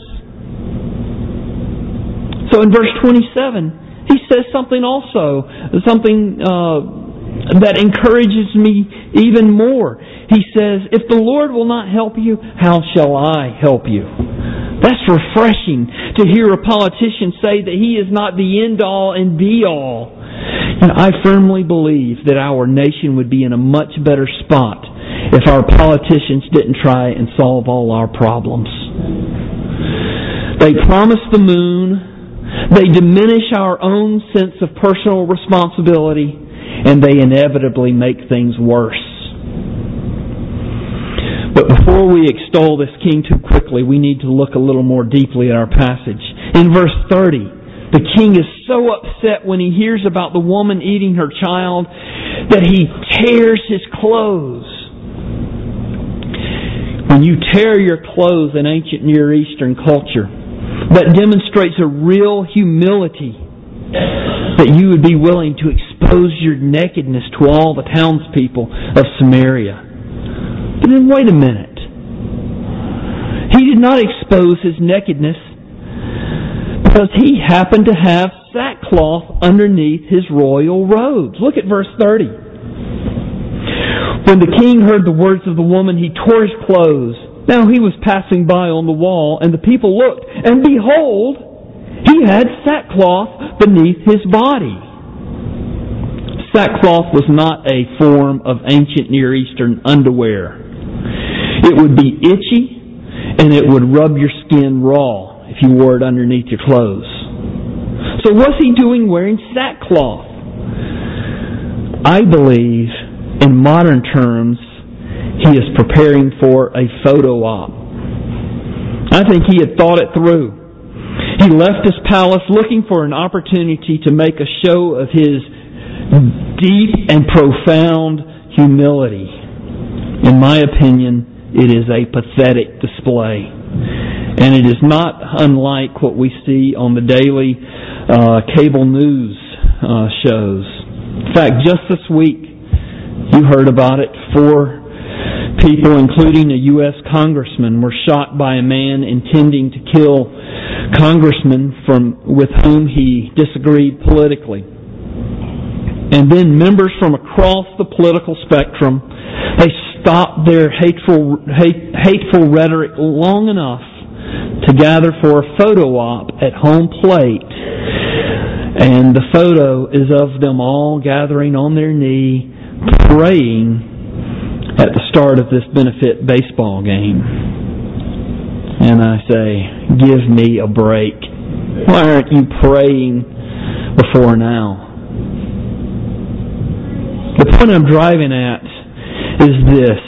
So 2.51 2.61
in 2.61 2.71
verse 2.71 2.91
27, 3.01 3.87
he 4.07 4.17
says 4.31 4.45
something 4.51 4.83
also, 4.83 5.47
something 5.85 6.39
uh, 6.39 7.59
that 7.59 7.77
encourages 7.77 8.55
me 8.55 8.87
even 9.13 9.51
more. 9.51 9.99
He 10.29 10.43
says, 10.55 10.87
If 10.91 11.07
the 11.09 11.19
Lord 11.19 11.51
will 11.51 11.67
not 11.67 11.91
help 11.91 12.13
you, 12.17 12.37
how 12.39 12.81
shall 12.95 13.15
I 13.15 13.55
help 13.59 13.83
you? 13.87 14.03
That's 14.81 15.01
refreshing 15.09 15.89
to 16.17 16.23
hear 16.27 16.53
a 16.53 16.61
politician 16.61 17.33
say 17.41 17.65
that 17.65 17.73
he 17.73 17.97
is 17.97 18.11
not 18.11 18.37
the 18.37 18.63
end 18.63 18.81
all 18.81 19.13
and 19.13 19.37
be 19.37 19.63
all. 19.65 20.13
And 20.13 20.91
I 20.91 21.09
firmly 21.23 21.63
believe 21.63 22.25
that 22.25 22.37
our 22.37 22.67
nation 22.67 23.15
would 23.17 23.29
be 23.29 23.43
in 23.43 23.53
a 23.53 23.57
much 23.57 23.91
better 24.05 24.27
spot 24.45 24.85
if 25.33 25.47
our 25.47 25.65
politicians 25.65 26.45
didn't 26.53 26.77
try 26.81 27.09
and 27.09 27.27
solve 27.35 27.67
all 27.67 27.91
our 27.91 28.07
problems. 28.07 28.69
They 30.59 30.73
promised 30.85 31.25
the 31.31 31.39
moon, 31.39 32.16
they 32.75 32.87
diminish 32.91 33.53
our 33.55 33.81
own 33.81 34.21
sense 34.33 34.55
of 34.61 34.75
personal 34.81 35.25
responsibility, 35.25 36.33
and 36.85 37.01
they 37.01 37.19
inevitably 37.19 37.91
make 37.91 38.27
things 38.29 38.55
worse. 38.59 38.99
But 41.55 41.69
before 41.69 42.05
we 42.07 42.29
extol 42.29 42.77
this 42.77 42.93
king 43.01 43.23
too 43.23 43.39
quickly, 43.39 43.81
we 43.81 43.99
need 43.99 44.21
to 44.21 44.27
look 44.27 44.53
a 44.53 44.59
little 44.59 44.83
more 44.83 45.03
deeply 45.03 45.49
at 45.49 45.55
our 45.55 45.65
passage. 45.65 46.21
In 46.53 46.73
verse 46.73 46.93
30, 47.09 47.57
the 47.89 48.03
king 48.15 48.35
is 48.35 48.45
so 48.67 48.93
upset 48.93 49.45
when 49.45 49.59
he 49.59 49.71
hears 49.71 50.03
about 50.05 50.33
the 50.33 50.39
woman 50.39 50.81
eating 50.81 51.15
her 51.15 51.31
child 51.41 51.87
that 52.51 52.61
he 52.61 52.85
tears 53.23 53.61
his 53.69 53.81
clothes. 53.99 54.67
When 57.09 57.23
you 57.23 57.37
tear 57.53 57.79
your 57.79 58.03
clothes 58.13 58.51
in 58.53 58.67
ancient 58.67 59.03
Near 59.03 59.33
Eastern 59.33 59.73
culture, 59.73 60.27
that 60.93 61.13
demonstrates 61.13 61.75
a 61.79 61.87
real 61.87 62.43
humility 62.43 63.35
that 64.57 64.73
you 64.73 64.89
would 64.89 65.03
be 65.03 65.15
willing 65.15 65.55
to 65.59 65.69
expose 65.69 66.31
your 66.39 66.55
nakedness 66.55 67.23
to 67.39 67.47
all 67.47 67.75
the 67.75 67.83
townspeople 67.83 68.67
of 68.95 69.05
Samaria. 69.19 69.83
But 70.81 70.89
then 70.89 71.07
wait 71.07 71.29
a 71.29 71.33
minute. 71.33 71.77
He 73.51 73.65
did 73.65 73.79
not 73.79 73.99
expose 73.99 74.57
his 74.63 74.75
nakedness 74.79 75.37
because 76.83 77.09
he 77.15 77.39
happened 77.45 77.85
to 77.85 77.93
have 77.93 78.29
sackcloth 78.53 79.43
underneath 79.43 80.09
his 80.09 80.23
royal 80.31 80.87
robes. 80.87 81.37
Look 81.39 81.57
at 81.57 81.65
verse 81.69 81.87
30. 81.99 82.25
When 84.25 84.39
the 84.39 84.55
king 84.59 84.81
heard 84.81 85.05
the 85.05 85.11
words 85.11 85.43
of 85.47 85.55
the 85.55 85.61
woman, 85.61 85.97
he 85.97 86.09
tore 86.09 86.43
his 86.43 86.55
clothes 86.65 87.15
now 87.47 87.67
he 87.67 87.79
was 87.79 87.93
passing 88.03 88.45
by 88.45 88.67
on 88.67 88.85
the 88.85 88.91
wall, 88.91 89.39
and 89.41 89.53
the 89.53 89.57
people 89.57 89.97
looked, 89.97 90.25
and 90.27 90.63
behold, 90.63 91.39
he 92.05 92.23
had 92.27 92.47
sackcloth 92.67 93.59
beneath 93.59 94.03
his 94.05 94.23
body. 94.29 94.75
Sackcloth 96.53 97.13
was 97.13 97.25
not 97.29 97.69
a 97.71 97.87
form 97.97 98.41
of 98.45 98.57
ancient 98.69 99.09
Near 99.11 99.33
Eastern 99.35 99.81
underwear. 99.85 100.59
It 101.63 101.75
would 101.75 101.95
be 101.95 102.19
itchy, 102.21 102.77
and 103.39 103.53
it 103.53 103.67
would 103.67 103.83
rub 103.83 104.17
your 104.17 104.29
skin 104.45 104.81
raw 104.81 105.43
if 105.47 105.57
you 105.61 105.71
wore 105.73 105.97
it 105.97 106.03
underneath 106.03 106.47
your 106.47 106.59
clothes. 106.65 107.07
So 108.23 108.33
what's 108.33 108.57
he 108.59 108.73
doing 108.73 109.07
wearing 109.07 109.37
sackcloth? 109.53 110.25
I 112.05 112.21
believe, 112.21 112.89
in 113.41 113.55
modern 113.55 114.03
terms, 114.03 114.57
he 115.43 115.51
is 115.53 115.65
preparing 115.75 116.31
for 116.39 116.69
a 116.75 116.87
photo 117.03 117.43
op. 117.43 117.69
I 119.13 119.23
think 119.29 119.43
he 119.47 119.59
had 119.59 119.77
thought 119.77 119.99
it 119.99 120.09
through. 120.13 120.67
He 121.39 121.49
left 121.49 121.85
his 121.85 121.95
palace 122.09 122.41
looking 122.49 122.85
for 122.87 123.05
an 123.05 123.13
opportunity 123.13 123.99
to 124.05 124.11
make 124.11 124.35
a 124.39 124.49
show 124.65 124.95
of 124.95 125.09
his 125.09 125.41
deep 126.57 127.09
and 127.09 127.27
profound 127.27 128.21
humility. 128.55 129.29
In 130.23 130.39
my 130.39 130.57
opinion, 130.57 131.51
it 131.53 131.69
is 131.69 131.85
a 131.89 132.05
pathetic 132.09 132.81
display. 132.81 133.45
And 134.39 134.53
it 134.53 134.65
is 134.65 134.81
not 134.81 135.41
unlike 135.41 136.01
what 136.01 136.15
we 136.15 136.29
see 136.45 136.75
on 136.75 136.95
the 136.95 137.01
daily 137.01 137.57
uh, 138.09 138.41
cable 138.55 138.85
news 138.85 139.37
uh, 139.81 140.07
shows. 140.25 140.65
In 141.27 141.33
fact, 141.33 141.55
just 141.65 141.81
this 141.89 142.01
week, 142.09 142.37
you 143.33 143.43
heard 143.45 143.67
about 143.67 143.99
it. 143.99 144.09
Four 144.33 144.86
people, 145.59 145.97
including 145.97 146.51
a 146.51 146.59
U.S. 146.77 146.93
congressman, 147.11 147.81
were 147.81 147.93
shot 148.07 148.37
by 148.37 148.55
a 148.55 148.61
man 148.61 149.03
intending 149.03 149.71
to 149.71 149.79
kill 149.91 150.31
congressmen 150.95 151.83
from, 151.85 152.21
with 152.25 152.49
whom 152.63 152.87
he 152.87 153.31
disagreed 153.35 153.99
politically. 154.01 154.63
And 156.11 156.31
then 156.31 156.57
members 156.57 156.91
from 156.99 157.15
across 157.15 157.67
the 157.77 157.85
political 157.85 158.37
spectrum, 158.45 159.01
they 159.59 159.67
stopped 159.99 160.47
their 160.47 160.69
hateful, 160.69 161.43
hate, 161.45 161.91
hateful 161.93 162.47
rhetoric 162.49 162.91
long 162.97 163.49
enough 163.49 163.83
to 164.67 164.73
gather 164.73 165.11
for 165.21 165.39
a 165.39 165.57
photo 165.57 165.97
op 165.97 166.31
at 166.41 166.53
home 166.53 166.89
plate. 167.01 167.43
And 168.79 169.15
the 169.15 169.25
photo 169.33 169.87
is 169.87 170.07
of 170.13 170.39
them 170.39 170.61
all 170.61 171.01
gathering 171.03 171.55
on 171.55 171.75
their 171.75 171.91
knee, 171.91 172.53
praying 173.09 173.96
at 174.77 174.93
the 174.93 175.01
start 175.09 175.39
of 175.39 175.49
this 175.49 175.65
benefit 175.73 176.25
baseball 176.25 176.83
game. 176.83 177.21
And 178.79 179.01
I 179.01 179.17
say, 179.25 179.97
give 179.97 180.29
me 180.29 180.59
a 180.59 180.67
break. 180.67 181.17
Why 181.89 182.13
aren't 182.13 182.31
you 182.31 182.45
praying 182.61 183.25
before 183.97 184.37
now? 184.37 184.85
The 187.37 187.45
point 187.57 187.71
I'm 187.71 187.85
driving 187.85 188.29
at 188.33 188.61
is 189.41 189.57
this. 189.65 190.01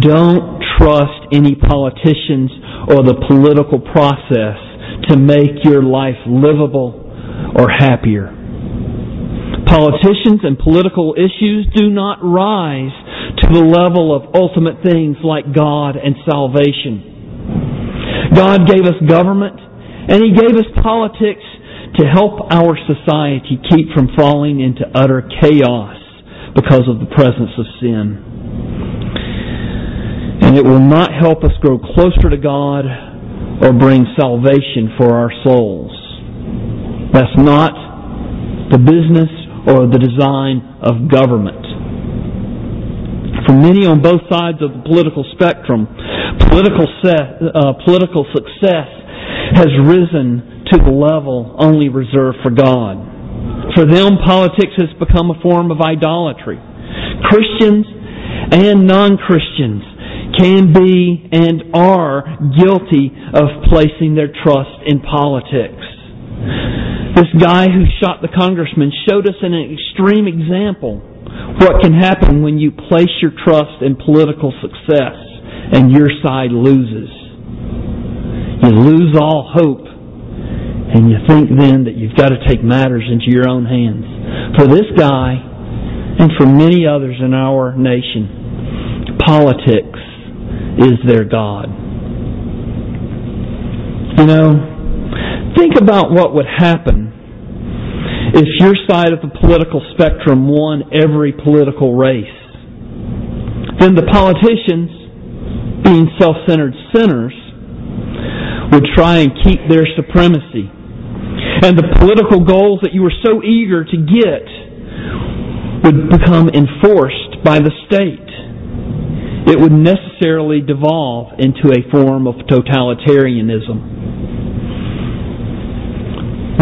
Don't 0.00 0.60
trust 0.76 1.32
any 1.32 1.54
politicians 1.54 2.52
or 2.92 3.04
the 3.04 3.16
political 3.28 3.80
process 3.80 4.60
to 5.08 5.16
make 5.16 5.64
your 5.64 5.82
life 5.82 6.20
livable 6.26 7.00
or 7.56 7.68
happier. 7.68 8.32
Politicians 9.64 10.44
and 10.44 10.58
political 10.58 11.14
issues 11.16 11.66
do 11.74 11.88
not 11.88 12.18
rise 12.22 12.92
to 13.42 13.48
the 13.52 13.64
level 13.64 14.14
of 14.14 14.34
ultimate 14.34 14.82
things 14.82 15.16
like 15.22 15.52
God 15.54 15.96
and 15.96 16.16
salvation. 16.24 18.32
God 18.34 18.66
gave 18.66 18.86
us 18.86 18.94
government 19.08 19.60
and 20.08 20.22
He 20.22 20.32
gave 20.34 20.56
us 20.56 20.66
politics 20.82 21.44
to 21.98 22.06
help 22.06 22.40
our 22.50 22.78
society 22.88 23.60
keep 23.68 23.92
from 23.94 24.08
falling 24.16 24.60
into 24.60 24.84
utter 24.94 25.28
chaos 25.40 25.96
because 26.54 26.88
of 26.88 27.00
the 27.00 27.06
presence 27.14 27.50
of 27.58 27.66
sin. 27.80 28.24
And 30.42 30.56
it 30.56 30.64
will 30.64 30.80
not 30.80 31.12
help 31.12 31.44
us 31.44 31.52
grow 31.60 31.78
closer 31.78 32.30
to 32.30 32.36
God 32.36 32.86
or 33.62 33.72
bring 33.72 34.06
salvation 34.18 34.94
for 34.98 35.14
our 35.14 35.30
souls. 35.44 35.92
That's 37.12 37.36
not 37.36 37.72
the 38.70 38.78
business 38.78 39.30
or 39.68 39.86
the 39.86 40.00
design 40.00 40.78
of 40.82 41.08
government. 41.08 41.71
For 43.46 43.54
many 43.58 43.86
on 43.86 44.02
both 44.02 44.22
sides 44.30 44.62
of 44.62 44.70
the 44.70 44.82
political 44.86 45.24
spectrum, 45.34 45.88
political, 46.48 46.86
uh, 46.86 47.74
political 47.84 48.26
success 48.30 48.88
has 49.58 49.70
risen 49.82 50.64
to 50.70 50.78
the 50.78 50.90
level 50.90 51.56
only 51.58 51.88
reserved 51.88 52.38
for 52.42 52.50
God. 52.50 53.02
For 53.74 53.84
them, 53.84 54.18
politics 54.24 54.72
has 54.78 54.92
become 54.98 55.30
a 55.30 55.40
form 55.42 55.70
of 55.70 55.80
idolatry. 55.80 56.60
Christians 57.24 57.86
and 58.52 58.86
non-Christians 58.86 59.82
can 60.38 60.72
be 60.72 61.28
and 61.32 61.74
are 61.74 62.24
guilty 62.56 63.12
of 63.34 63.68
placing 63.68 64.14
their 64.14 64.32
trust 64.44 64.86
in 64.86 65.00
politics. 65.00 65.82
This 67.16 67.28
guy 67.40 67.68
who 67.68 67.84
shot 68.00 68.22
the 68.22 68.32
congressman 68.32 68.90
showed 69.08 69.28
us 69.28 69.36
an 69.42 69.52
extreme 69.52 70.26
example 70.26 71.11
what 71.60 71.82
can 71.82 71.92
happen 71.92 72.42
when 72.42 72.58
you 72.58 72.72
place 72.72 73.12
your 73.20 73.32
trust 73.44 73.82
in 73.82 73.96
political 73.96 74.52
success 74.60 75.16
and 75.72 75.90
your 75.92 76.08
side 76.24 76.50
loses. 76.50 77.10
You 78.62 78.70
lose 78.70 79.16
all 79.20 79.50
hope 79.52 79.86
and 80.94 81.08
you 81.10 81.16
think 81.26 81.48
then 81.48 81.84
that 81.84 81.96
you've 81.96 82.16
got 82.16 82.28
to 82.28 82.38
take 82.46 82.62
matters 82.62 83.04
into 83.10 83.30
your 83.30 83.48
own 83.48 83.64
hands. 83.64 84.04
For 84.58 84.66
this 84.66 84.86
guy 84.96 85.34
and 86.18 86.30
for 86.38 86.46
many 86.46 86.86
others 86.86 87.16
in 87.18 87.32
our 87.32 87.74
nation, 87.76 89.18
politics 89.24 90.00
is 90.78 90.98
their 91.06 91.24
God. 91.24 91.68
You 94.18 94.26
know, 94.26 95.52
think 95.56 95.76
about 95.80 96.12
what 96.12 96.34
would 96.34 96.46
happen 96.46 97.11
if 98.34 98.48
your 98.58 98.74
side 98.88 99.12
of 99.12 99.20
the 99.20 99.28
political 99.40 99.80
spectrum 99.92 100.48
won 100.48 100.88
every 100.92 101.32
political 101.32 101.94
race. 101.94 102.24
Then 103.78 103.94
the 103.94 104.08
politicians, 104.08 104.88
being 105.84 106.08
self-centered 106.18 106.74
sinners, 106.94 107.34
would 108.72 108.86
try 108.96 109.18
and 109.18 109.32
keep 109.44 109.60
their 109.68 109.84
supremacy. 109.96 110.70
And 111.62 111.76
the 111.76 111.92
political 112.00 112.40
goals 112.40 112.80
that 112.82 112.94
you 112.94 113.02
were 113.02 113.12
so 113.22 113.42
eager 113.44 113.84
to 113.84 113.96
get 114.00 114.46
would 115.84 116.08
become 116.08 116.48
enforced 116.48 117.44
by 117.44 117.58
the 117.58 117.70
state. 117.86 118.30
It 119.44 119.58
would 119.58 119.72
necessarily 119.72 120.60
devolve 120.60 121.38
into 121.38 121.74
a 121.74 121.82
form 121.90 122.26
of 122.26 122.36
totalitarianism. 122.46 124.01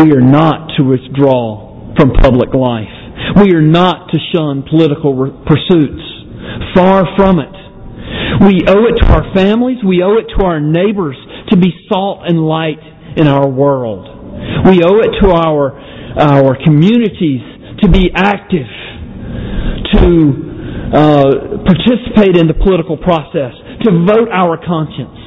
We 0.00 0.12
are 0.12 0.24
not 0.24 0.72
to 0.78 0.82
withdraw 0.82 1.92
from 1.96 2.12
public 2.22 2.54
life. 2.54 2.88
We 3.36 3.52
are 3.52 3.60
not 3.60 4.08
to 4.08 4.18
shun 4.32 4.64
political 4.64 5.12
pursuits. 5.44 6.00
Far 6.74 7.04
from 7.16 7.38
it. 7.38 7.52
We 8.40 8.64
owe 8.66 8.88
it 8.88 8.96
to 9.04 9.06
our 9.12 9.34
families. 9.34 9.76
We 9.84 10.02
owe 10.02 10.16
it 10.16 10.32
to 10.38 10.44
our 10.44 10.58
neighbors 10.58 11.16
to 11.50 11.56
be 11.58 11.68
salt 11.92 12.20
and 12.24 12.40
light 12.40 12.80
in 13.16 13.26
our 13.26 13.46
world. 13.46 14.08
We 14.64 14.82
owe 14.82 15.00
it 15.04 15.12
to 15.20 15.30
our, 15.32 15.78
our 16.16 16.56
communities 16.64 17.44
to 17.82 17.88
be 17.90 18.10
active, 18.14 18.70
to 20.00 20.00
uh, 20.96 21.24
participate 21.68 22.40
in 22.40 22.48
the 22.48 22.56
political 22.56 22.96
process, 22.96 23.52
to 23.84 23.90
vote 24.08 24.28
our 24.32 24.56
conscience. 24.56 25.19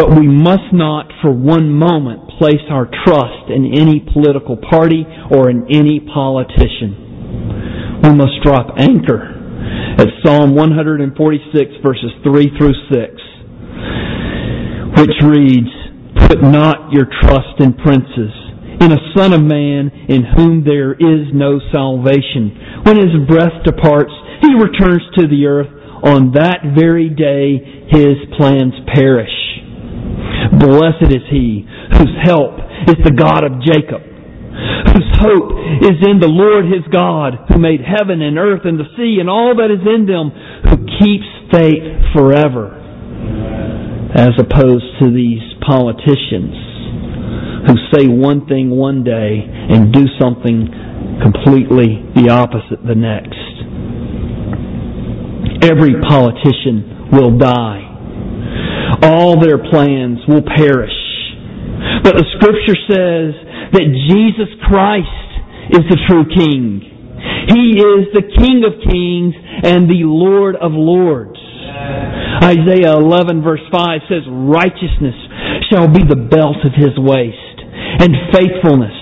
But 0.00 0.16
we 0.16 0.24
must 0.26 0.72
not 0.72 1.12
for 1.20 1.30
one 1.30 1.76
moment 1.76 2.26
place 2.40 2.64
our 2.70 2.88
trust 3.04 3.50
in 3.52 3.76
any 3.76 4.00
political 4.00 4.56
party 4.56 5.04
or 5.30 5.50
in 5.50 5.66
any 5.68 6.00
politician. 6.00 8.00
We 8.02 8.14
must 8.16 8.40
drop 8.42 8.80
anchor 8.80 9.28
at 10.00 10.08
Psalm 10.24 10.54
146 10.54 11.84
verses 11.84 12.12
3 12.24 12.48
through 12.56 12.72
6, 12.88 12.96
which 15.04 15.12
reads, 15.20 15.68
Put 16.32 16.48
not 16.48 16.96
your 16.96 17.04
trust 17.20 17.60
in 17.60 17.74
princes, 17.74 18.32
in 18.80 18.96
a 18.96 19.04
son 19.14 19.34
of 19.34 19.42
man 19.44 19.90
in 20.08 20.24
whom 20.34 20.64
there 20.64 20.94
is 20.94 21.28
no 21.34 21.60
salvation. 21.70 22.56
When 22.88 22.96
his 22.96 23.12
breath 23.28 23.64
departs, 23.66 24.12
he 24.40 24.54
returns 24.54 25.02
to 25.18 25.28
the 25.28 25.44
earth. 25.44 25.68
On 26.02 26.32
that 26.32 26.72
very 26.74 27.10
day, 27.10 27.60
his 27.92 28.16
plans 28.38 28.72
perish. 28.96 29.28
Blessed 30.58 31.10
is 31.12 31.24
he 31.30 31.66
whose 31.96 32.14
help 32.24 32.58
is 32.88 32.98
the 33.04 33.14
God 33.14 33.44
of 33.44 33.62
Jacob 33.62 34.10
whose 34.92 35.08
hope 35.20 35.52
is 35.82 35.98
in 36.04 36.18
the 36.18 36.28
Lord 36.28 36.66
his 36.66 36.84
God, 36.90 37.48
who 37.48 37.58
made 37.58 37.80
heaven 37.80 38.20
and 38.20 38.38
earth 38.38 38.62
and 38.64 38.78
the 38.78 38.88
sea 38.96 39.18
and 39.20 39.30
all 39.30 39.54
that 39.56 39.70
is 39.70 39.84
in 39.86 40.06
them, 40.06 40.30
who 40.66 40.76
keeps 40.98 41.28
faith 41.52 41.84
forever, 42.12 42.74
as 44.14 44.34
opposed 44.38 44.98
to 45.00 45.10
these 45.12 45.42
politicians 45.64 46.56
who 47.68 47.76
say 47.92 48.08
one 48.08 48.46
thing 48.46 48.70
one 48.70 49.04
day 49.04 49.44
and 49.44 49.92
do 49.92 50.06
something 50.18 50.68
completely 51.22 52.02
the 52.16 52.30
opposite 52.30 52.82
the 52.86 52.96
next. 52.96 53.36
Every 55.62 56.00
politician 56.00 57.10
will 57.12 57.36
die. 57.36 57.89
All 59.02 59.40
their 59.40 59.58
plans 59.58 60.20
will 60.28 60.42
perish. 60.42 60.96
But 62.04 62.16
the 62.16 62.26
scripture 62.36 62.78
says 62.88 63.32
that 63.72 63.86
Jesus 64.08 64.50
Christ 64.68 65.30
is 65.72 65.84
the 65.88 66.00
true 66.08 66.24
King. 66.28 66.90
He 67.48 67.80
is 67.80 68.12
the 68.12 68.24
King 68.36 68.64
of 68.64 68.80
kings 68.80 69.34
and 69.64 69.88
the 69.88 70.04
Lord 70.04 70.56
of 70.56 70.72
lords. 70.72 71.38
Isaiah 72.42 72.96
11 72.96 73.42
verse 73.42 73.60
5 73.72 74.00
says, 74.08 74.24
Righteousness 74.28 75.16
shall 75.68 75.88
be 75.88 76.02
the 76.02 76.16
belt 76.16 76.64
of 76.64 76.72
his 76.72 76.96
waist, 76.96 77.56
and 78.00 78.16
faithfulness 78.32 78.96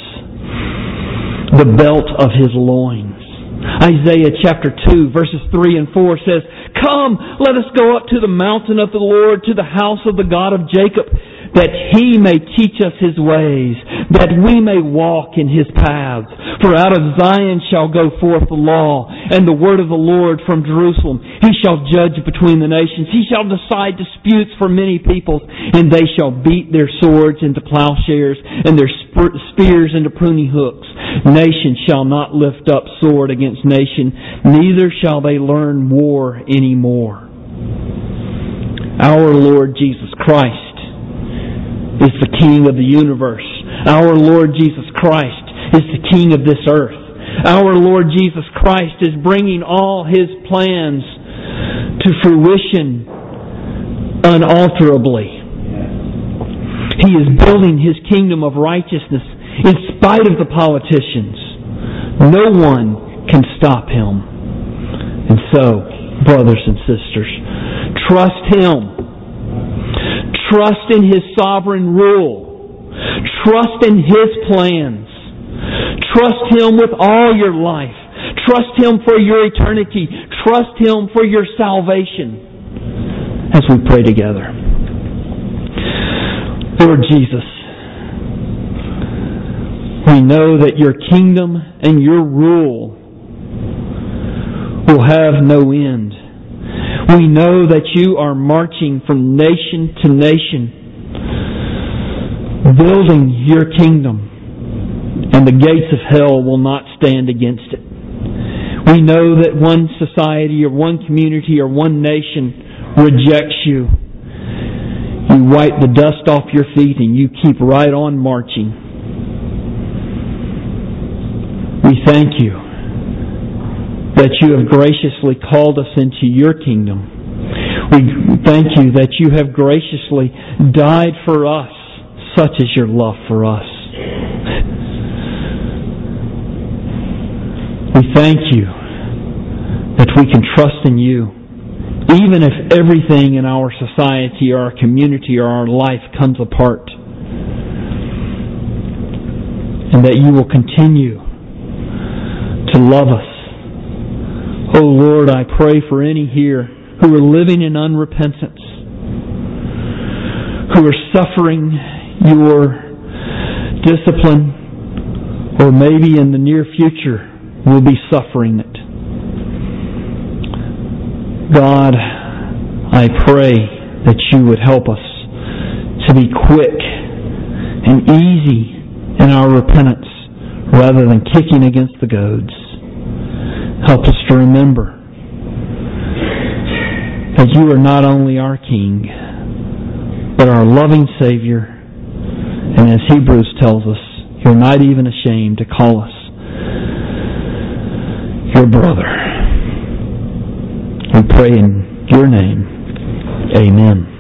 the 1.54 1.64
belt 1.78 2.10
of 2.18 2.30
his 2.34 2.52
loins. 2.52 3.16
Isaiah 3.82 4.34
chapter 4.42 4.74
2 4.90 5.10
verses 5.10 5.40
3 5.50 5.78
and 5.78 5.88
4 5.94 6.18
says, 6.26 6.42
Come, 6.82 7.18
let 7.40 7.56
us 7.56 7.66
go 7.76 7.96
up 7.96 8.06
to 8.08 8.20
the 8.20 8.28
mountain 8.30 8.78
of 8.78 8.92
the 8.92 9.02
Lord, 9.02 9.44
to 9.44 9.54
the 9.54 9.66
house 9.66 10.00
of 10.06 10.16
the 10.16 10.24
God 10.24 10.52
of 10.52 10.68
Jacob 10.70 11.10
that 11.54 11.70
he 11.94 12.18
may 12.18 12.36
teach 12.58 12.76
us 12.84 12.92
his 13.00 13.16
ways, 13.16 13.76
that 14.12 14.32
we 14.34 14.60
may 14.60 14.80
walk 14.80 15.38
in 15.40 15.48
his 15.48 15.66
paths. 15.74 16.28
For 16.60 16.74
out 16.74 16.92
of 16.92 17.16
Zion 17.16 17.60
shall 17.70 17.88
go 17.88 18.10
forth 18.20 18.48
the 18.48 18.58
law, 18.58 19.08
and 19.08 19.46
the 19.46 19.56
word 19.56 19.80
of 19.80 19.88
the 19.88 19.98
Lord 19.98 20.42
from 20.44 20.66
Jerusalem. 20.66 21.22
He 21.22 21.54
shall 21.62 21.86
judge 21.88 22.18
between 22.26 22.58
the 22.60 22.68
nations. 22.68 23.08
He 23.08 23.24
shall 23.30 23.46
decide 23.46 23.96
disputes 23.96 24.52
for 24.58 24.68
many 24.68 24.98
peoples, 24.98 25.42
and 25.46 25.90
they 25.90 26.04
shall 26.18 26.34
beat 26.34 26.72
their 26.72 26.90
swords 27.00 27.38
into 27.42 27.62
plowshares, 27.62 28.38
and 28.42 28.78
their 28.78 28.90
spears 29.52 29.94
into 29.94 30.10
pruning 30.10 30.50
hooks. 30.50 30.86
Nation 31.24 31.76
shall 31.86 32.04
not 32.04 32.34
lift 32.34 32.68
up 32.68 32.84
sword 33.00 33.30
against 33.30 33.64
nation, 33.64 34.12
neither 34.44 34.92
shall 35.02 35.20
they 35.20 35.38
learn 35.38 35.88
war 35.88 36.40
any 36.48 36.74
more. 36.74 37.28
Our 39.00 39.32
Lord 39.32 39.76
Jesus 39.78 40.10
Christ 40.18 40.67
is 42.00 42.14
the 42.22 42.30
King 42.38 42.68
of 42.68 42.76
the 42.76 42.86
universe. 42.86 43.46
Our 43.86 44.14
Lord 44.14 44.54
Jesus 44.58 44.86
Christ 44.94 45.46
is 45.74 45.82
the 45.90 46.02
King 46.10 46.32
of 46.32 46.44
this 46.46 46.62
earth. 46.70 46.98
Our 47.44 47.74
Lord 47.74 48.06
Jesus 48.16 48.44
Christ 48.54 49.02
is 49.02 49.14
bringing 49.22 49.62
all 49.62 50.06
His 50.06 50.30
plans 50.48 51.02
to 52.02 52.10
fruition 52.22 53.06
unalterably. 54.24 55.38
He 57.02 57.14
is 57.14 57.28
building 57.38 57.78
His 57.78 57.94
kingdom 58.10 58.42
of 58.42 58.54
righteousness 58.54 59.22
in 59.64 59.74
spite 59.98 60.26
of 60.26 60.38
the 60.38 60.50
politicians. 60.50 61.38
No 62.18 62.50
one 62.50 63.26
can 63.30 63.42
stop 63.58 63.86
Him. 63.86 64.22
And 65.30 65.38
so, 65.54 65.86
brothers 66.26 66.62
and 66.66 66.78
sisters, 66.86 67.30
trust 68.08 68.42
Him 68.54 69.07
Trust 70.50 70.90
in 70.90 71.04
His 71.04 71.22
sovereign 71.38 71.94
rule. 71.94 72.90
Trust 73.44 73.84
in 73.86 73.98
His 73.98 74.30
plans. 74.50 75.08
Trust 76.14 76.44
Him 76.56 76.76
with 76.76 76.90
all 76.98 77.36
your 77.36 77.54
life. 77.54 77.94
Trust 78.46 78.72
Him 78.76 79.00
for 79.04 79.18
your 79.18 79.46
eternity. 79.46 80.08
Trust 80.44 80.78
Him 80.78 81.08
for 81.12 81.24
your 81.24 81.44
salvation. 81.56 83.50
As 83.52 83.62
we 83.68 83.78
pray 83.86 84.02
together. 84.02 84.52
Lord 86.80 87.00
Jesus, 87.10 87.44
we 90.06 90.22
know 90.22 90.58
that 90.58 90.78
your 90.78 90.94
kingdom 91.10 91.56
and 91.80 92.00
your 92.02 92.22
rule 92.22 92.96
will 94.86 95.02
have 95.04 95.42
no 95.42 95.72
end. 95.72 96.14
We 97.08 97.26
know 97.26 97.66
that 97.66 97.88
you 97.94 98.18
are 98.18 98.34
marching 98.34 99.00
from 99.06 99.34
nation 99.34 99.94
to 100.04 100.12
nation, 100.12 100.68
building 102.76 103.46
your 103.48 103.64
kingdom, 103.78 104.28
and 105.32 105.48
the 105.48 105.52
gates 105.52 105.88
of 105.90 106.00
hell 106.10 106.42
will 106.42 106.58
not 106.58 106.82
stand 107.00 107.30
against 107.30 107.72
it. 107.72 107.80
We 107.80 109.00
know 109.00 109.40
that 109.40 109.56
one 109.56 109.88
society 109.98 110.62
or 110.66 110.70
one 110.70 111.06
community 111.06 111.58
or 111.60 111.66
one 111.66 112.02
nation 112.02 112.92
rejects 112.98 113.56
you. 113.64 113.88
You 115.30 115.44
wipe 115.44 115.80
the 115.80 115.88
dust 115.88 116.28
off 116.28 116.52
your 116.52 116.66
feet 116.76 116.98
and 116.98 117.16
you 117.16 117.30
keep 117.42 117.58
right 117.58 117.88
on 117.88 118.18
marching. 118.18 118.84
We 121.84 122.02
thank 122.04 122.38
you 122.38 122.67
that 124.18 124.34
you 124.42 124.58
have 124.58 124.66
graciously 124.66 125.38
called 125.38 125.78
us 125.78 125.94
into 125.96 126.26
your 126.26 126.52
kingdom. 126.52 127.06
We 127.94 128.02
thank 128.42 128.66
you 128.74 128.90
that 128.98 129.14
you 129.18 129.30
have 129.30 129.54
graciously 129.54 130.34
died 130.74 131.14
for 131.24 131.46
us. 131.46 131.70
Such 132.36 132.50
is 132.58 132.66
your 132.74 132.88
love 132.88 133.14
for 133.28 133.46
us. 133.46 133.64
We 137.94 138.12
thank 138.12 138.38
you 138.50 138.66
that 140.02 140.10
we 140.18 140.26
can 140.26 140.42
trust 140.54 140.82
in 140.84 140.98
you. 140.98 141.30
Even 142.10 142.42
if 142.42 142.72
everything 142.72 143.34
in 143.34 143.46
our 143.46 143.70
society 143.70 144.50
or 144.50 144.58
our 144.58 144.74
community 144.76 145.38
or 145.38 145.46
our 145.46 145.68
life 145.68 146.02
comes 146.18 146.40
apart. 146.40 146.90
And 149.94 150.04
that 150.04 150.16
you 150.16 150.32
will 150.32 150.48
continue 150.48 151.18
to 152.74 152.78
love 152.78 153.08
us 153.08 153.37
Oh 154.80 154.84
Lord, 154.84 155.28
I 155.28 155.42
pray 155.58 155.82
for 155.88 156.04
any 156.04 156.30
here 156.32 156.62
who 157.00 157.12
are 157.12 157.20
living 157.20 157.62
in 157.62 157.72
unrepentance, 157.72 158.62
who 160.72 160.86
are 160.86 160.94
suffering 161.12 161.72
your 162.24 162.78
discipline, 163.82 165.56
or 165.58 165.72
maybe 165.72 166.20
in 166.20 166.30
the 166.30 166.38
near 166.38 166.64
future 166.76 167.28
will 167.66 167.80
be 167.80 167.96
suffering 168.08 168.60
it. 168.60 168.72
God, 171.52 171.96
I 171.96 173.08
pray 173.26 173.54
that 174.06 174.16
you 174.30 174.44
would 174.44 174.60
help 174.64 174.88
us 174.88 175.02
to 176.06 176.14
be 176.14 176.30
quick 176.46 176.78
and 176.78 178.08
easy 178.08 178.78
in 179.18 179.30
our 179.30 179.50
repentance 179.50 180.06
rather 180.72 181.04
than 181.04 181.24
kicking 181.32 181.64
against 181.64 181.94
the 182.00 182.06
goads. 182.06 182.52
Help 183.86 184.06
us 184.06 184.14
to 184.28 184.36
remember 184.36 184.94
that 187.36 187.48
you 187.54 187.70
are 187.70 187.78
not 187.78 188.04
only 188.04 188.38
our 188.38 188.56
King, 188.56 189.06
but 190.36 190.48
our 190.48 190.64
loving 190.64 191.06
Savior. 191.20 191.74
And 192.76 192.90
as 192.90 192.98
Hebrews 193.08 193.54
tells 193.60 193.82
us, 193.86 193.98
you're 194.44 194.54
not 194.54 194.82
even 194.82 195.06
ashamed 195.06 195.58
to 195.58 195.64
call 195.64 196.02
us 196.02 196.12
your 198.54 198.66
brother. 198.66 199.06
We 201.14 201.22
pray 201.22 201.48
in 201.48 202.06
your 202.10 202.26
name. 202.26 203.52
Amen. 203.56 204.17